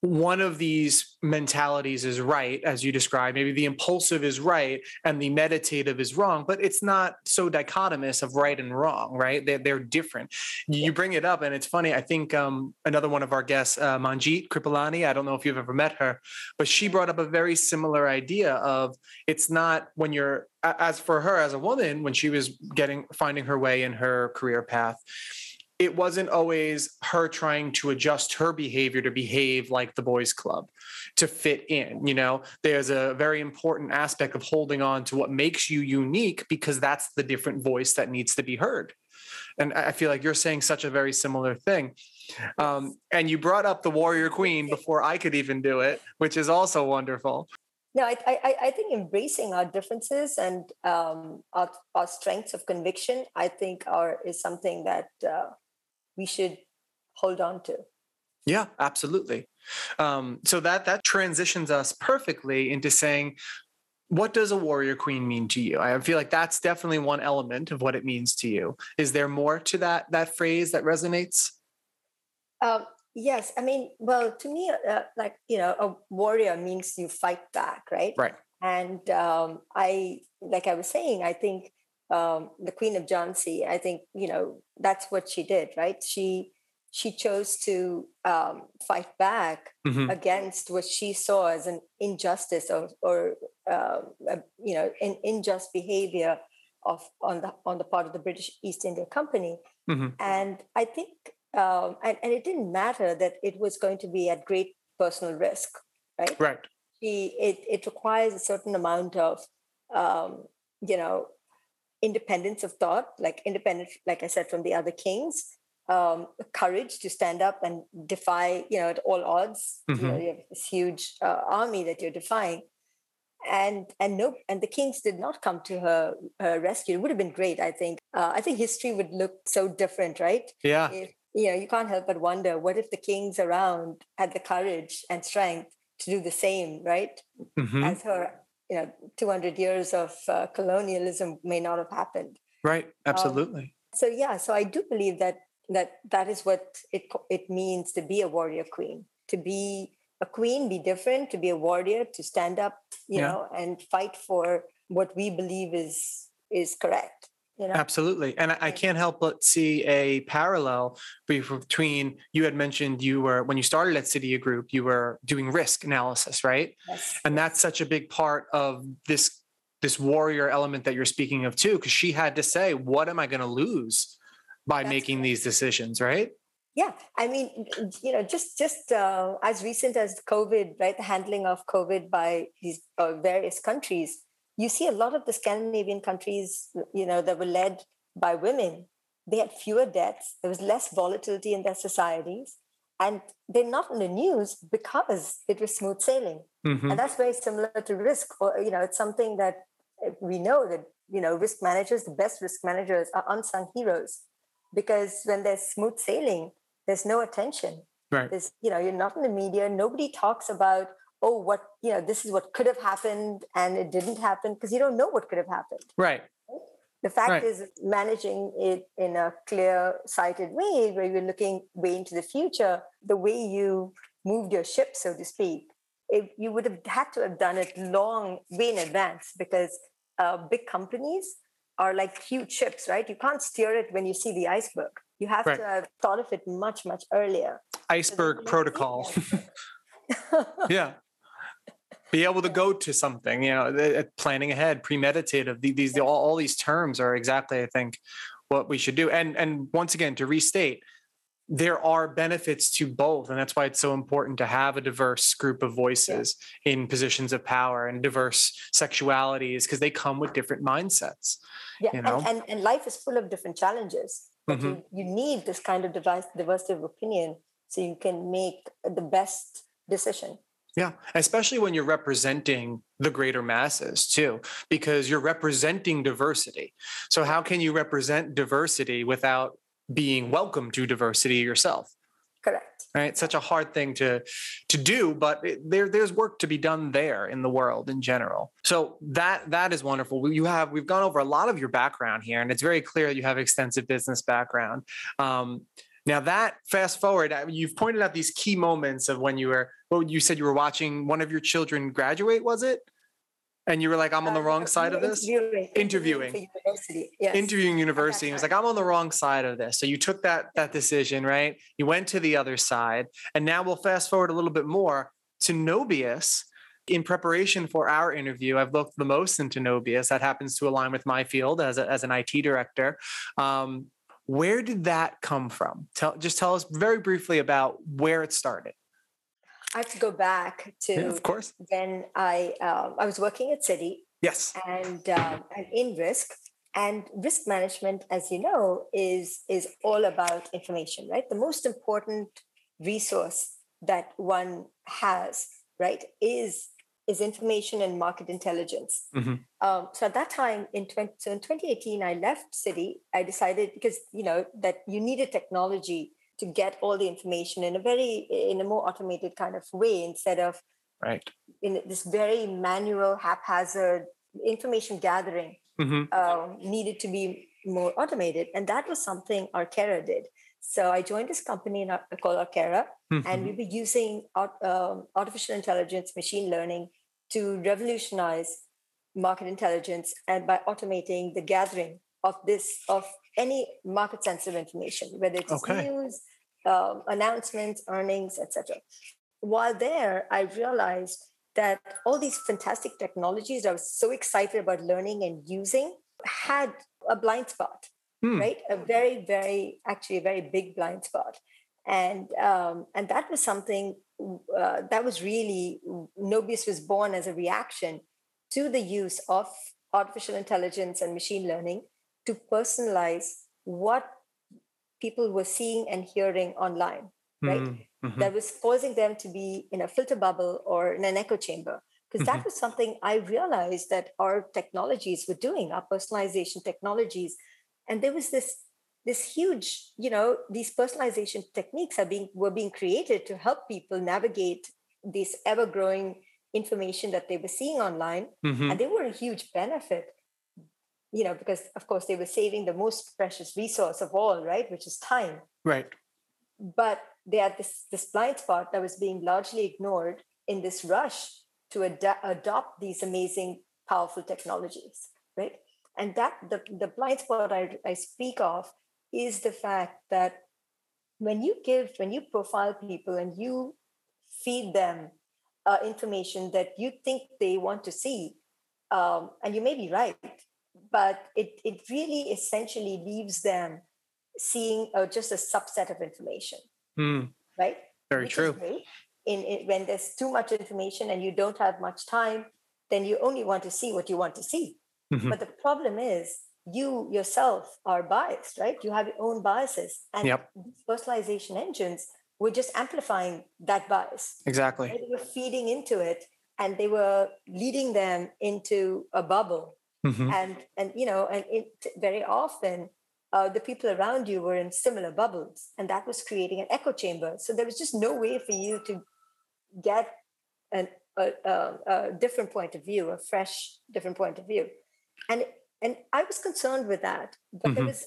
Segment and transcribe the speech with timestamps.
[0.02, 3.36] one of these mentalities is right, as you described.
[3.36, 8.24] Maybe the impulsive is right and the meditative is wrong, but it's not so dichotomous
[8.24, 9.46] of right and wrong, right?
[9.46, 10.34] They're, they're different.
[10.68, 11.94] You bring it up, and it's funny.
[11.94, 15.46] I think um, another one of our guests, uh, Manjeet Kripalani, I don't know if
[15.46, 16.22] you've ever met her,
[16.58, 18.96] but she brought up a very similar idea of
[19.28, 23.46] it's not when you're, as for her as a woman, when she was getting, finding
[23.46, 24.96] her way in her career path
[25.80, 30.68] it wasn't always her trying to adjust her behavior to behave like the boys club
[31.16, 32.44] to fit in you know?
[32.62, 37.14] There's a very important aspect of holding on to what makes you unique because that's
[37.16, 38.94] the different voice that needs to be heard.
[39.58, 41.96] And i feel like you're saying such a very similar thing.
[42.58, 46.36] Um, and you brought up the warrior queen before i could even do it which
[46.38, 47.48] is also wonderful.
[47.96, 53.26] No, I, I, I think embracing our differences and um, our, our strengths of conviction,
[53.36, 55.50] I think, are is something that uh,
[56.20, 56.58] we should
[57.14, 57.78] hold on to.
[58.46, 59.48] Yeah, absolutely.
[59.98, 63.38] Um, so that that transitions us perfectly into saying,
[64.10, 65.80] what does a warrior queen mean to you?
[65.80, 68.76] I feel like that's definitely one element of what it means to you.
[68.98, 71.52] Is there more to that that phrase that resonates?
[72.62, 72.86] Um,
[73.16, 77.44] yes, I mean, well, to me, uh, like you know, a warrior means you fight
[77.54, 78.14] back, right?
[78.18, 78.36] Right.
[78.62, 81.72] And um, I, like I was saying, I think
[82.10, 86.02] um, the Queen of Jhansi, I think you know that's what she did, right?
[86.04, 86.52] She
[86.92, 90.10] she chose to um, fight back mm-hmm.
[90.10, 93.36] against what she saw as an injustice or, or
[93.70, 94.02] uh,
[94.64, 96.40] you know, an unjust behavior
[96.86, 99.60] of on the on the part of the British East India Company.
[99.90, 100.08] Mm-hmm.
[100.20, 101.10] And I think,
[101.56, 105.36] um, and, and it didn't matter that it was going to be at great personal
[105.36, 105.70] risk,
[106.18, 106.40] right?
[106.40, 106.60] Right.
[107.02, 109.40] She, it it requires a certain amount of,
[109.94, 110.46] um,
[110.82, 111.28] you know,
[112.02, 115.58] independence of thought, like independent, like I said, from the other kings,
[115.90, 119.82] um, courage to stand up and defy, you know, at all odds.
[119.90, 120.06] Mm-hmm.
[120.06, 122.62] You, know, you have this huge uh, army that you're defying,
[123.50, 126.96] and and no, and the kings did not come to her, her rescue.
[126.96, 128.00] It would have been great, I think.
[128.14, 130.50] Uh, I think history would look so different, right?
[130.64, 130.92] Yeah.
[130.92, 134.40] If, you know, you can't help but wonder what if the kings around had the
[134.40, 137.20] courage and strength to do the same, right?
[137.58, 137.84] Mm-hmm.
[137.84, 138.32] As her
[138.70, 142.38] you know 200 years of uh, colonialism may not have happened.
[142.64, 143.62] Right um, absolutely.
[143.62, 147.92] um, so yeah so i do believe that that that is what it it means
[147.94, 152.06] to be a warrior queen to be a queen be different to be a warrior
[152.06, 153.32] to stand up you yeah.
[153.32, 157.29] know and fight for what we believe is is correct
[157.60, 157.74] you know?
[157.74, 158.38] Absolutely.
[158.38, 160.98] And I can't help but see a parallel
[161.28, 165.84] between you had mentioned you were, when you started at Citigroup, you were doing risk
[165.84, 166.76] analysis, right?
[166.88, 167.20] Yes.
[167.26, 169.40] And that's such a big part of this
[169.82, 173.20] this warrior element that you're speaking of too because she had to say what am
[173.20, 174.18] i going to lose
[174.68, 175.24] by that's making right.
[175.24, 176.32] these decisions right
[176.76, 177.66] yeah i mean
[178.02, 182.48] you know just just uh, as recent as covid right the handling of covid by
[182.62, 184.20] these uh, various countries
[184.60, 188.88] you see a lot of the Scandinavian countries, you know, that were led by women,
[189.26, 190.36] they had fewer deaths.
[190.42, 192.58] There was less volatility in their societies.
[193.00, 196.42] And they're not in the news because it was smooth sailing.
[196.68, 196.90] Mm-hmm.
[196.92, 198.28] And that's very similar to risk.
[198.42, 199.56] Or, you know, it's something that
[200.20, 204.24] we know that, you know, risk managers, the best risk managers are unsung heroes
[204.76, 206.52] because when there's smooth sailing,
[206.86, 207.84] there's no attention.
[208.12, 208.30] Right.
[208.30, 209.70] There's, you know, you're not in the media.
[209.70, 210.88] Nobody talks about
[211.22, 214.72] oh what you know this is what could have happened and it didn't happen because
[214.72, 216.24] you don't know what could have happened right
[217.02, 217.44] the fact right.
[217.44, 222.82] is managing it in a clear sighted way where you're looking way into the future
[223.06, 223.94] the way you
[224.26, 225.68] moved your ship so to speak
[226.10, 229.78] it, you would have had to have done it long way in advance because
[230.18, 231.36] uh, big companies
[231.78, 235.28] are like huge ships right you can't steer it when you see the iceberg You
[235.28, 235.58] have right.
[235.58, 237.62] to have thought of it much, much earlier.
[237.90, 239.12] Iceberg so protocol.
[240.70, 240.94] yeah.
[242.12, 245.62] Be able to go to something, you know, planning ahead, premeditative.
[245.62, 248.00] These, all, all these terms are exactly, I think,
[248.48, 249.10] what we should do.
[249.10, 250.82] And and once again, to restate,
[251.50, 255.34] there are benefits to both and that's why it's so important to have a diverse
[255.34, 256.74] group of voices yeah.
[256.74, 261.38] in positions of power and diverse sexualities because they come with different mindsets
[261.82, 262.18] yeah you know?
[262.18, 264.68] and, and, and life is full of different challenges mm-hmm.
[264.68, 267.36] you, you need this kind of device, diversity of opinion
[267.68, 270.38] so you can make the best decision
[270.80, 276.74] yeah, especially when you're representing the greater masses too, because you're representing diversity.
[277.10, 279.58] So, how can you represent diversity without
[279.94, 281.92] being welcome to diversity yourself?
[282.46, 282.86] Correct.
[282.96, 283.18] Right?
[283.18, 284.22] Such a hard thing to
[284.70, 288.02] to do but it, there there's work to be done there in the world in
[288.02, 288.54] general.
[288.64, 290.32] So that that is wonderful.
[290.32, 293.08] You have we've gone over a lot of your background here and it's very clear
[293.08, 294.84] that you have extensive business background.
[295.20, 295.66] Um,
[296.06, 300.04] now that fast forward you've pointed out these key moments of when you were well
[300.04, 302.82] you said you were watching one of your children graduate was it
[303.70, 305.28] and you were like, I'm on the uh, wrong side of this?
[305.28, 305.70] Interviewing.
[305.76, 306.50] Interviewing.
[306.66, 307.12] University.
[307.20, 307.36] Yes.
[307.36, 308.26] Interviewing university.
[308.26, 309.78] He was like, I'm on the wrong side of this.
[309.78, 311.56] So you took that that decision, right?
[311.78, 313.06] You went to the other side.
[313.36, 316.44] And now we'll fast forward a little bit more to Nobias.
[316.88, 320.08] In preparation for our interview, I've looked the most into Nobias.
[320.08, 322.98] That happens to align with my field as, a, as an IT director.
[323.38, 323.86] Um,
[324.26, 325.88] where did that come from?
[325.94, 328.74] Tell, just tell us very briefly about where it started.
[329.74, 333.52] I have to go back to yeah, of course when I um, I was working
[333.52, 333.98] at Citi.
[334.22, 334.54] Yes.
[334.68, 336.32] And um, in risk
[336.76, 341.30] and risk management, as you know, is is all about information, right?
[341.30, 342.30] The most important
[342.80, 345.48] resource that one has,
[345.80, 346.70] right, is
[347.08, 349.08] is information and market intelligence.
[349.16, 349.36] Mm-hmm.
[349.62, 352.98] Um, so at that time in 20, so in 2018, I left Citi.
[353.14, 357.76] I decided because you know that you needed technology to get all the information in
[357.76, 360.62] a very in a more automated kind of way instead of
[361.04, 361.30] right
[361.62, 364.06] in this very manual haphazard
[364.46, 366.04] information gathering mm-hmm.
[366.12, 370.28] uh, needed to be more automated and that was something arcera did
[370.60, 371.88] so i joined this company
[372.22, 373.28] called arcera mm-hmm.
[373.28, 376.88] and we were using um, artificial intelligence machine learning
[377.30, 378.64] to revolutionize
[379.16, 383.06] market intelligence and by automating the gathering of this of
[383.38, 385.90] any market sensitive information, whether it's okay.
[385.90, 386.22] news,
[386.66, 388.78] um, announcements, earnings, etc.
[389.42, 395.24] While there, I realized that all these fantastic technologies I was so excited about learning
[395.24, 395.96] and using
[396.26, 396.72] had
[397.10, 397.88] a blind spot,
[398.22, 398.40] hmm.
[398.40, 398.58] right?
[398.70, 401.38] A very, very, actually, a very big blind spot.
[401.88, 403.96] And um, and that was something
[404.58, 405.82] uh, that was really
[406.22, 408.02] Nobias was born as a reaction
[408.52, 409.48] to the use of
[409.94, 411.84] artificial intelligence and machine learning
[412.26, 413.28] to personalize
[413.64, 414.06] what
[415.02, 417.10] people were seeing and hearing online,
[417.42, 417.62] right?
[417.62, 418.08] Mm-hmm.
[418.08, 418.20] mm-hmm.
[418.20, 421.82] That was causing them to be in a filter bubble or in an echo chamber.
[422.12, 422.38] Because mm-hmm.
[422.38, 427.36] that was something I realized that our technologies were doing, our personalization technologies.
[427.88, 428.58] And there was this
[429.06, 434.00] this huge, you know, these personalization techniques are being were being created to help people
[434.00, 434.70] navigate
[435.04, 436.22] this ever-growing
[436.54, 438.28] information that they were seeing online.
[438.46, 438.72] Mm-hmm.
[438.72, 440.06] And they were a huge benefit
[441.12, 444.70] you know, because of course they were saving the most precious resource of all, right,
[444.72, 445.42] which is time.
[445.64, 445.88] Right.
[446.60, 451.32] But they had this this blind spot that was being largely ignored in this rush
[451.72, 455.56] to ad- adopt these amazing, powerful technologies, right?
[455.98, 458.72] And that the the blind spot I, I speak of
[459.12, 460.44] is the fact that
[461.18, 463.76] when you give, when you profile people and you
[464.32, 465.12] feed them
[465.66, 468.36] uh, information that you think they want to see,
[468.92, 470.16] um, and you may be right,
[470.92, 473.82] but it, it really essentially leaves them
[474.38, 476.60] seeing uh, just a subset of information.
[477.00, 477.30] Mm.
[477.58, 477.78] right?
[478.10, 478.56] Very Which true.
[479.26, 482.46] in, in, when there's too much information and you don't have much time
[482.90, 484.78] then you only want to see what you want to see.
[485.14, 485.30] Mm-hmm.
[485.30, 486.38] but the problem is
[486.72, 488.78] you yourself are biased right?
[488.84, 490.50] You have your own biases and yep.
[490.88, 492.06] personalization engines
[492.40, 494.42] were just amplifying that bias.
[494.46, 494.88] Exactly.
[494.90, 496.26] They were feeding into it
[496.60, 500.32] and they were leading them into a bubble mm-hmm.
[500.32, 502.90] and and you know and it very often
[503.32, 506.92] uh, the people around you were in similar bubbles and that was creating an echo
[506.92, 509.02] chamber so there was just no way for you to
[509.84, 510.08] get
[510.72, 514.68] an, a, a, a different point of view a fresh different point of view
[515.30, 515.46] and
[515.82, 517.76] and i was concerned with that but mm-hmm.
[517.76, 518.06] there was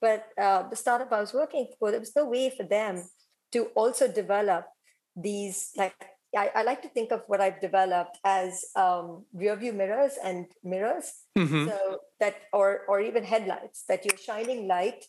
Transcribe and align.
but 0.00 0.26
uh, 0.40 0.68
the 0.68 0.76
startup 0.76 1.12
i 1.12 1.20
was 1.20 1.34
working 1.34 1.66
for 1.78 1.90
there 1.90 2.00
was 2.00 2.14
no 2.14 2.24
way 2.24 2.50
for 2.50 2.64
them 2.64 3.02
to 3.52 3.64
also 3.74 4.06
develop 4.06 4.66
these 5.16 5.70
like 5.76 5.96
I, 6.36 6.50
I, 6.54 6.62
like 6.62 6.82
to 6.82 6.88
think 6.88 7.10
of 7.10 7.22
what 7.26 7.40
I've 7.40 7.60
developed 7.60 8.18
as 8.24 8.64
um, 8.76 9.24
rear 9.32 9.56
view 9.56 9.72
mirrors 9.72 10.12
and 10.22 10.46
mirrors. 10.62 11.12
Mm-hmm. 11.36 11.68
So 11.68 11.98
that, 12.20 12.36
or 12.52 12.82
or 12.88 13.00
even 13.00 13.24
headlights, 13.24 13.84
that 13.88 14.04
you're 14.04 14.16
shining 14.16 14.68
light 14.68 15.04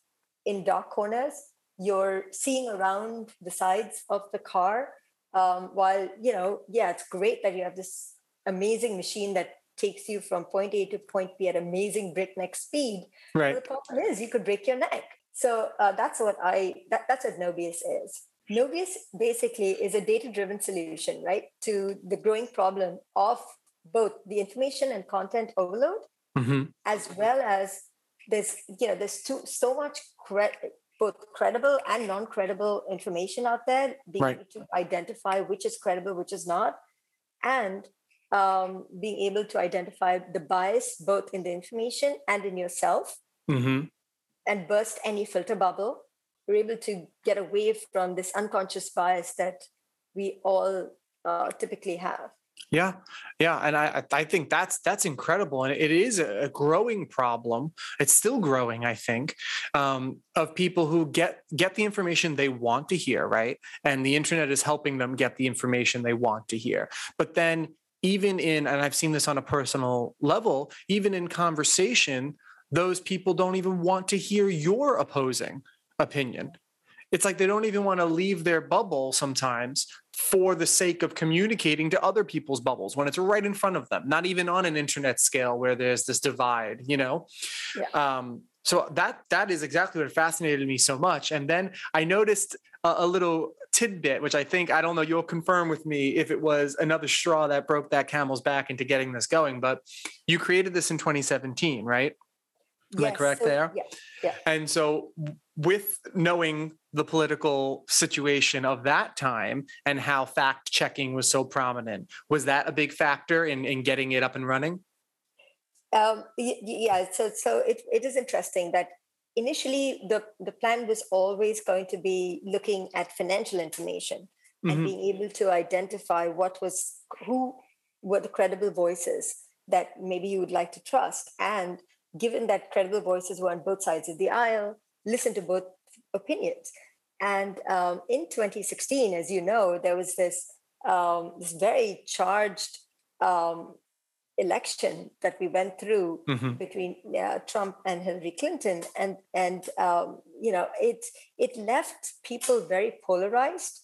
in 0.45 0.63
dark 0.63 0.89
corners. 0.89 1.33
You're 1.77 2.25
seeing 2.31 2.69
around 2.69 3.29
the 3.41 3.51
sides 3.51 4.03
of 4.09 4.23
the 4.33 4.39
car. 4.39 4.93
Um, 5.33 5.69
while, 5.73 6.09
you 6.21 6.33
know, 6.33 6.61
yeah, 6.69 6.89
it's 6.91 7.07
great 7.07 7.41
that 7.43 7.55
you 7.55 7.63
have 7.63 7.75
this 7.75 8.15
amazing 8.45 8.97
machine 8.97 9.33
that 9.35 9.55
takes 9.77 10.09
you 10.09 10.19
from 10.19 10.43
point 10.45 10.73
A 10.73 10.85
to 10.87 10.99
point 10.99 11.31
B 11.39 11.47
at 11.47 11.55
amazing 11.55 12.13
breakneck 12.13 12.55
speed. 12.55 13.07
Right. 13.33 13.53
But 13.53 13.63
the 13.63 13.67
problem 13.67 13.99
is 14.05 14.21
you 14.21 14.27
could 14.27 14.43
break 14.43 14.67
your 14.67 14.77
neck. 14.77 15.03
So 15.33 15.69
uh, 15.79 15.93
that's 15.93 16.19
what 16.19 16.35
I, 16.43 16.75
that, 16.89 17.03
that's 17.07 17.25
what 17.25 17.39
Nobias 17.39 17.77
is. 18.03 18.21
Nobias 18.51 18.93
basically 19.17 19.71
is 19.71 19.95
a 19.95 20.01
data 20.01 20.29
driven 20.31 20.59
solution, 20.59 21.23
right, 21.23 21.45
to 21.61 21.95
the 22.05 22.17
growing 22.17 22.47
problem 22.47 22.99
of 23.15 23.39
both 23.93 24.11
the 24.27 24.39
information 24.39 24.91
and 24.91 25.07
content 25.07 25.51
overload, 25.57 26.01
mm-hmm. 26.37 26.63
as 26.85 27.09
well 27.17 27.39
as 27.41 27.81
there's, 28.27 28.55
you 28.79 28.87
know, 28.87 28.95
there's 28.95 29.21
too, 29.21 29.41
so 29.45 29.73
much 29.73 29.99
cre- 30.19 30.57
both 30.99 31.15
credible 31.33 31.79
and 31.89 32.07
non-credible 32.07 32.83
information 32.91 33.45
out 33.45 33.65
there, 33.65 33.95
being 34.11 34.23
right. 34.23 34.35
able 34.35 34.45
to 34.51 34.65
identify 34.75 35.39
which 35.39 35.65
is 35.65 35.77
credible, 35.81 36.13
which 36.13 36.33
is 36.33 36.45
not, 36.45 36.75
and 37.43 37.87
um, 38.31 38.85
being 38.99 39.31
able 39.31 39.45
to 39.45 39.57
identify 39.59 40.19
the 40.33 40.39
bias 40.39 40.95
both 40.99 41.33
in 41.33 41.43
the 41.43 41.51
information 41.51 42.17
and 42.27 42.45
in 42.45 42.57
yourself, 42.57 43.17
mm-hmm. 43.49 43.85
and 44.47 44.67
burst 44.67 44.99
any 45.05 45.25
filter 45.25 45.55
bubble 45.55 46.01
we're 46.47 46.55
able 46.55 46.77
to 46.77 47.07
get 47.23 47.37
away 47.37 47.73
from 47.91 48.15
this 48.15 48.31
unconscious 48.35 48.89
bias 48.89 49.33
that 49.37 49.61
we 50.15 50.39
all 50.43 50.89
uh, 51.25 51.49
typically 51.51 51.97
have. 51.97 52.31
Yeah 52.69 52.93
yeah 53.39 53.57
and 53.57 53.75
i 53.75 54.03
i 54.13 54.23
think 54.23 54.49
that's 54.49 54.79
that's 54.79 55.05
incredible 55.05 55.63
and 55.63 55.73
it 55.73 55.89
is 55.89 56.19
a 56.19 56.49
growing 56.53 57.07
problem. 57.07 57.73
It's 57.99 58.13
still 58.13 58.39
growing 58.39 58.85
i 58.85 58.93
think 58.93 59.35
um, 59.73 60.17
of 60.35 60.53
people 60.53 60.85
who 60.85 61.09
get 61.11 61.41
get 61.55 61.75
the 61.75 61.83
information 61.83 62.35
they 62.35 62.49
want 62.49 62.89
to 62.89 62.97
hear 62.97 63.27
right? 63.27 63.57
And 63.83 64.05
the 64.05 64.15
internet 64.15 64.51
is 64.51 64.61
helping 64.61 64.97
them 64.99 65.15
get 65.15 65.37
the 65.37 65.47
information 65.47 66.01
they 66.01 66.13
want 66.13 66.49
to 66.49 66.57
hear. 66.57 66.89
But 67.17 67.33
then 67.33 67.69
even 68.03 68.39
in 68.39 68.67
and 68.67 68.81
i've 68.81 68.95
seen 68.95 69.11
this 69.11 69.27
on 69.27 69.37
a 69.37 69.41
personal 69.41 70.15
level 70.21 70.71
even 70.87 71.13
in 71.13 71.27
conversation 71.27 72.35
those 72.71 72.99
people 72.99 73.33
don't 73.33 73.55
even 73.55 73.81
want 73.81 74.07
to 74.07 74.17
hear 74.17 74.49
your 74.49 74.97
opposing 74.97 75.61
opinion. 76.01 76.51
It's 77.11 77.25
like 77.25 77.37
they 77.37 77.47
don't 77.47 77.65
even 77.65 77.83
want 77.83 77.99
to 77.99 78.05
leave 78.05 78.43
their 78.43 78.61
bubble 78.61 79.11
sometimes 79.11 79.87
for 80.13 80.55
the 80.55 80.65
sake 80.65 81.03
of 81.03 81.13
communicating 81.13 81.89
to 81.89 82.01
other 82.01 82.23
people's 82.23 82.61
bubbles 82.61 82.95
when 82.95 83.07
it's 83.07 83.17
right 83.17 83.45
in 83.45 83.53
front 83.53 83.75
of 83.75 83.89
them, 83.89 84.03
not 84.07 84.25
even 84.25 84.47
on 84.47 84.65
an 84.65 84.77
internet 84.77 85.19
scale 85.19 85.57
where 85.57 85.75
there's 85.75 86.05
this 86.05 86.21
divide, 86.21 86.81
you 86.87 86.95
know? 86.95 87.27
Yeah. 87.75 88.17
Um, 88.17 88.43
so 88.63 88.87
that 88.91 89.21
that 89.29 89.49
is 89.49 89.63
exactly 89.63 90.01
what 90.01 90.11
fascinated 90.11 90.67
me 90.67 90.77
so 90.77 90.97
much. 90.97 91.31
And 91.31 91.49
then 91.49 91.71
I 91.93 92.03
noticed 92.03 92.55
a, 92.83 92.93
a 92.97 93.07
little 93.07 93.53
tidbit, 93.71 94.21
which 94.21 94.35
I 94.35 94.43
think 94.43 94.71
I 94.71 94.81
don't 94.81 94.95
know. 94.95 95.01
You'll 95.01 95.23
confirm 95.23 95.69
with 95.69 95.85
me 95.85 96.15
if 96.15 96.31
it 96.31 96.39
was 96.39 96.75
another 96.79 97.07
straw 97.07 97.47
that 97.47 97.67
broke 97.67 97.89
that 97.91 98.07
camel's 98.07 98.41
back 98.41 98.69
into 98.69 98.83
getting 98.83 99.11
this 99.11 99.27
going. 99.27 99.59
But 99.59 99.79
you 100.27 100.37
created 100.37 100.73
this 100.73 100.91
in 100.91 100.97
2017, 100.97 101.83
right? 101.85 102.13
Am 102.95 103.03
yes, 103.03 103.13
I 103.13 103.15
correct 103.15 103.41
there? 103.43 103.71
Yeah, 103.75 103.83
yeah. 104.23 104.35
And 104.45 104.69
so, 104.69 105.11
with 105.55 105.99
knowing 106.13 106.73
the 106.93 107.03
political 107.03 107.85
situation 107.87 108.65
of 108.65 108.83
that 108.83 109.15
time 109.15 109.65
and 109.85 109.99
how 109.99 110.25
fact 110.25 110.71
checking 110.71 111.13
was 111.13 111.29
so 111.29 111.43
prominent, 111.43 112.09
was 112.29 112.45
that 112.45 112.67
a 112.67 112.71
big 112.71 112.91
factor 112.91 113.45
in, 113.45 113.65
in 113.65 113.83
getting 113.83 114.11
it 114.11 114.23
up 114.23 114.35
and 114.35 114.45
running? 114.45 114.79
Um, 115.93 116.23
yeah. 116.37 117.05
So, 117.11 117.31
so 117.33 117.59
it, 117.59 117.81
it 117.91 118.03
is 118.05 118.15
interesting 118.15 118.71
that 118.71 118.89
initially 119.35 120.01
the, 120.09 120.23
the 120.39 120.51
plan 120.51 120.87
was 120.87 121.03
always 121.11 121.61
going 121.61 121.85
to 121.87 121.97
be 121.97 122.41
looking 122.45 122.89
at 122.93 123.11
financial 123.13 123.59
information 123.59 124.27
and 124.63 124.71
mm-hmm. 124.71 124.85
being 124.85 125.15
able 125.15 125.29
to 125.29 125.51
identify 125.51 126.27
what 126.27 126.61
was 126.61 126.99
who 127.25 127.55
were 128.01 128.19
the 128.19 128.27
credible 128.27 128.71
voices 128.71 129.35
that 129.67 129.89
maybe 129.99 130.27
you 130.27 130.39
would 130.39 130.51
like 130.51 130.71
to 130.73 130.83
trust 130.83 131.31
and 131.39 131.81
given 132.17 132.47
that 132.47 132.71
credible 132.71 133.01
voices 133.01 133.39
were 133.39 133.51
on 133.51 133.63
both 133.63 133.83
sides 133.83 134.09
of 134.09 134.17
the 134.17 134.29
aisle, 134.29 134.77
listen 135.05 135.33
to 135.33 135.41
both 135.41 135.63
opinions. 136.13 136.71
And 137.21 137.59
um, 137.69 138.01
in 138.09 138.27
2016, 138.29 139.13
as 139.13 139.29
you 139.29 139.41
know, 139.41 139.79
there 139.81 139.95
was 139.95 140.15
this 140.15 140.47
um, 140.87 141.33
this 141.39 141.51
very 141.53 142.03
charged 142.07 142.79
um, 143.21 143.75
election 144.37 145.11
that 145.21 145.37
we 145.39 145.47
went 145.47 145.79
through 145.79 146.21
mm-hmm. 146.27 146.53
between 146.53 146.95
uh, 147.15 147.37
Trump 147.45 147.75
and 147.85 148.01
Hillary 148.01 148.35
Clinton, 148.37 148.83
and 148.97 149.17
and 149.35 149.69
um, 149.77 150.21
you 150.41 150.51
know 150.51 150.67
it 150.79 151.05
it 151.37 151.55
left 151.55 152.13
people 152.23 152.65
very 152.67 152.93
polarized. 153.05 153.81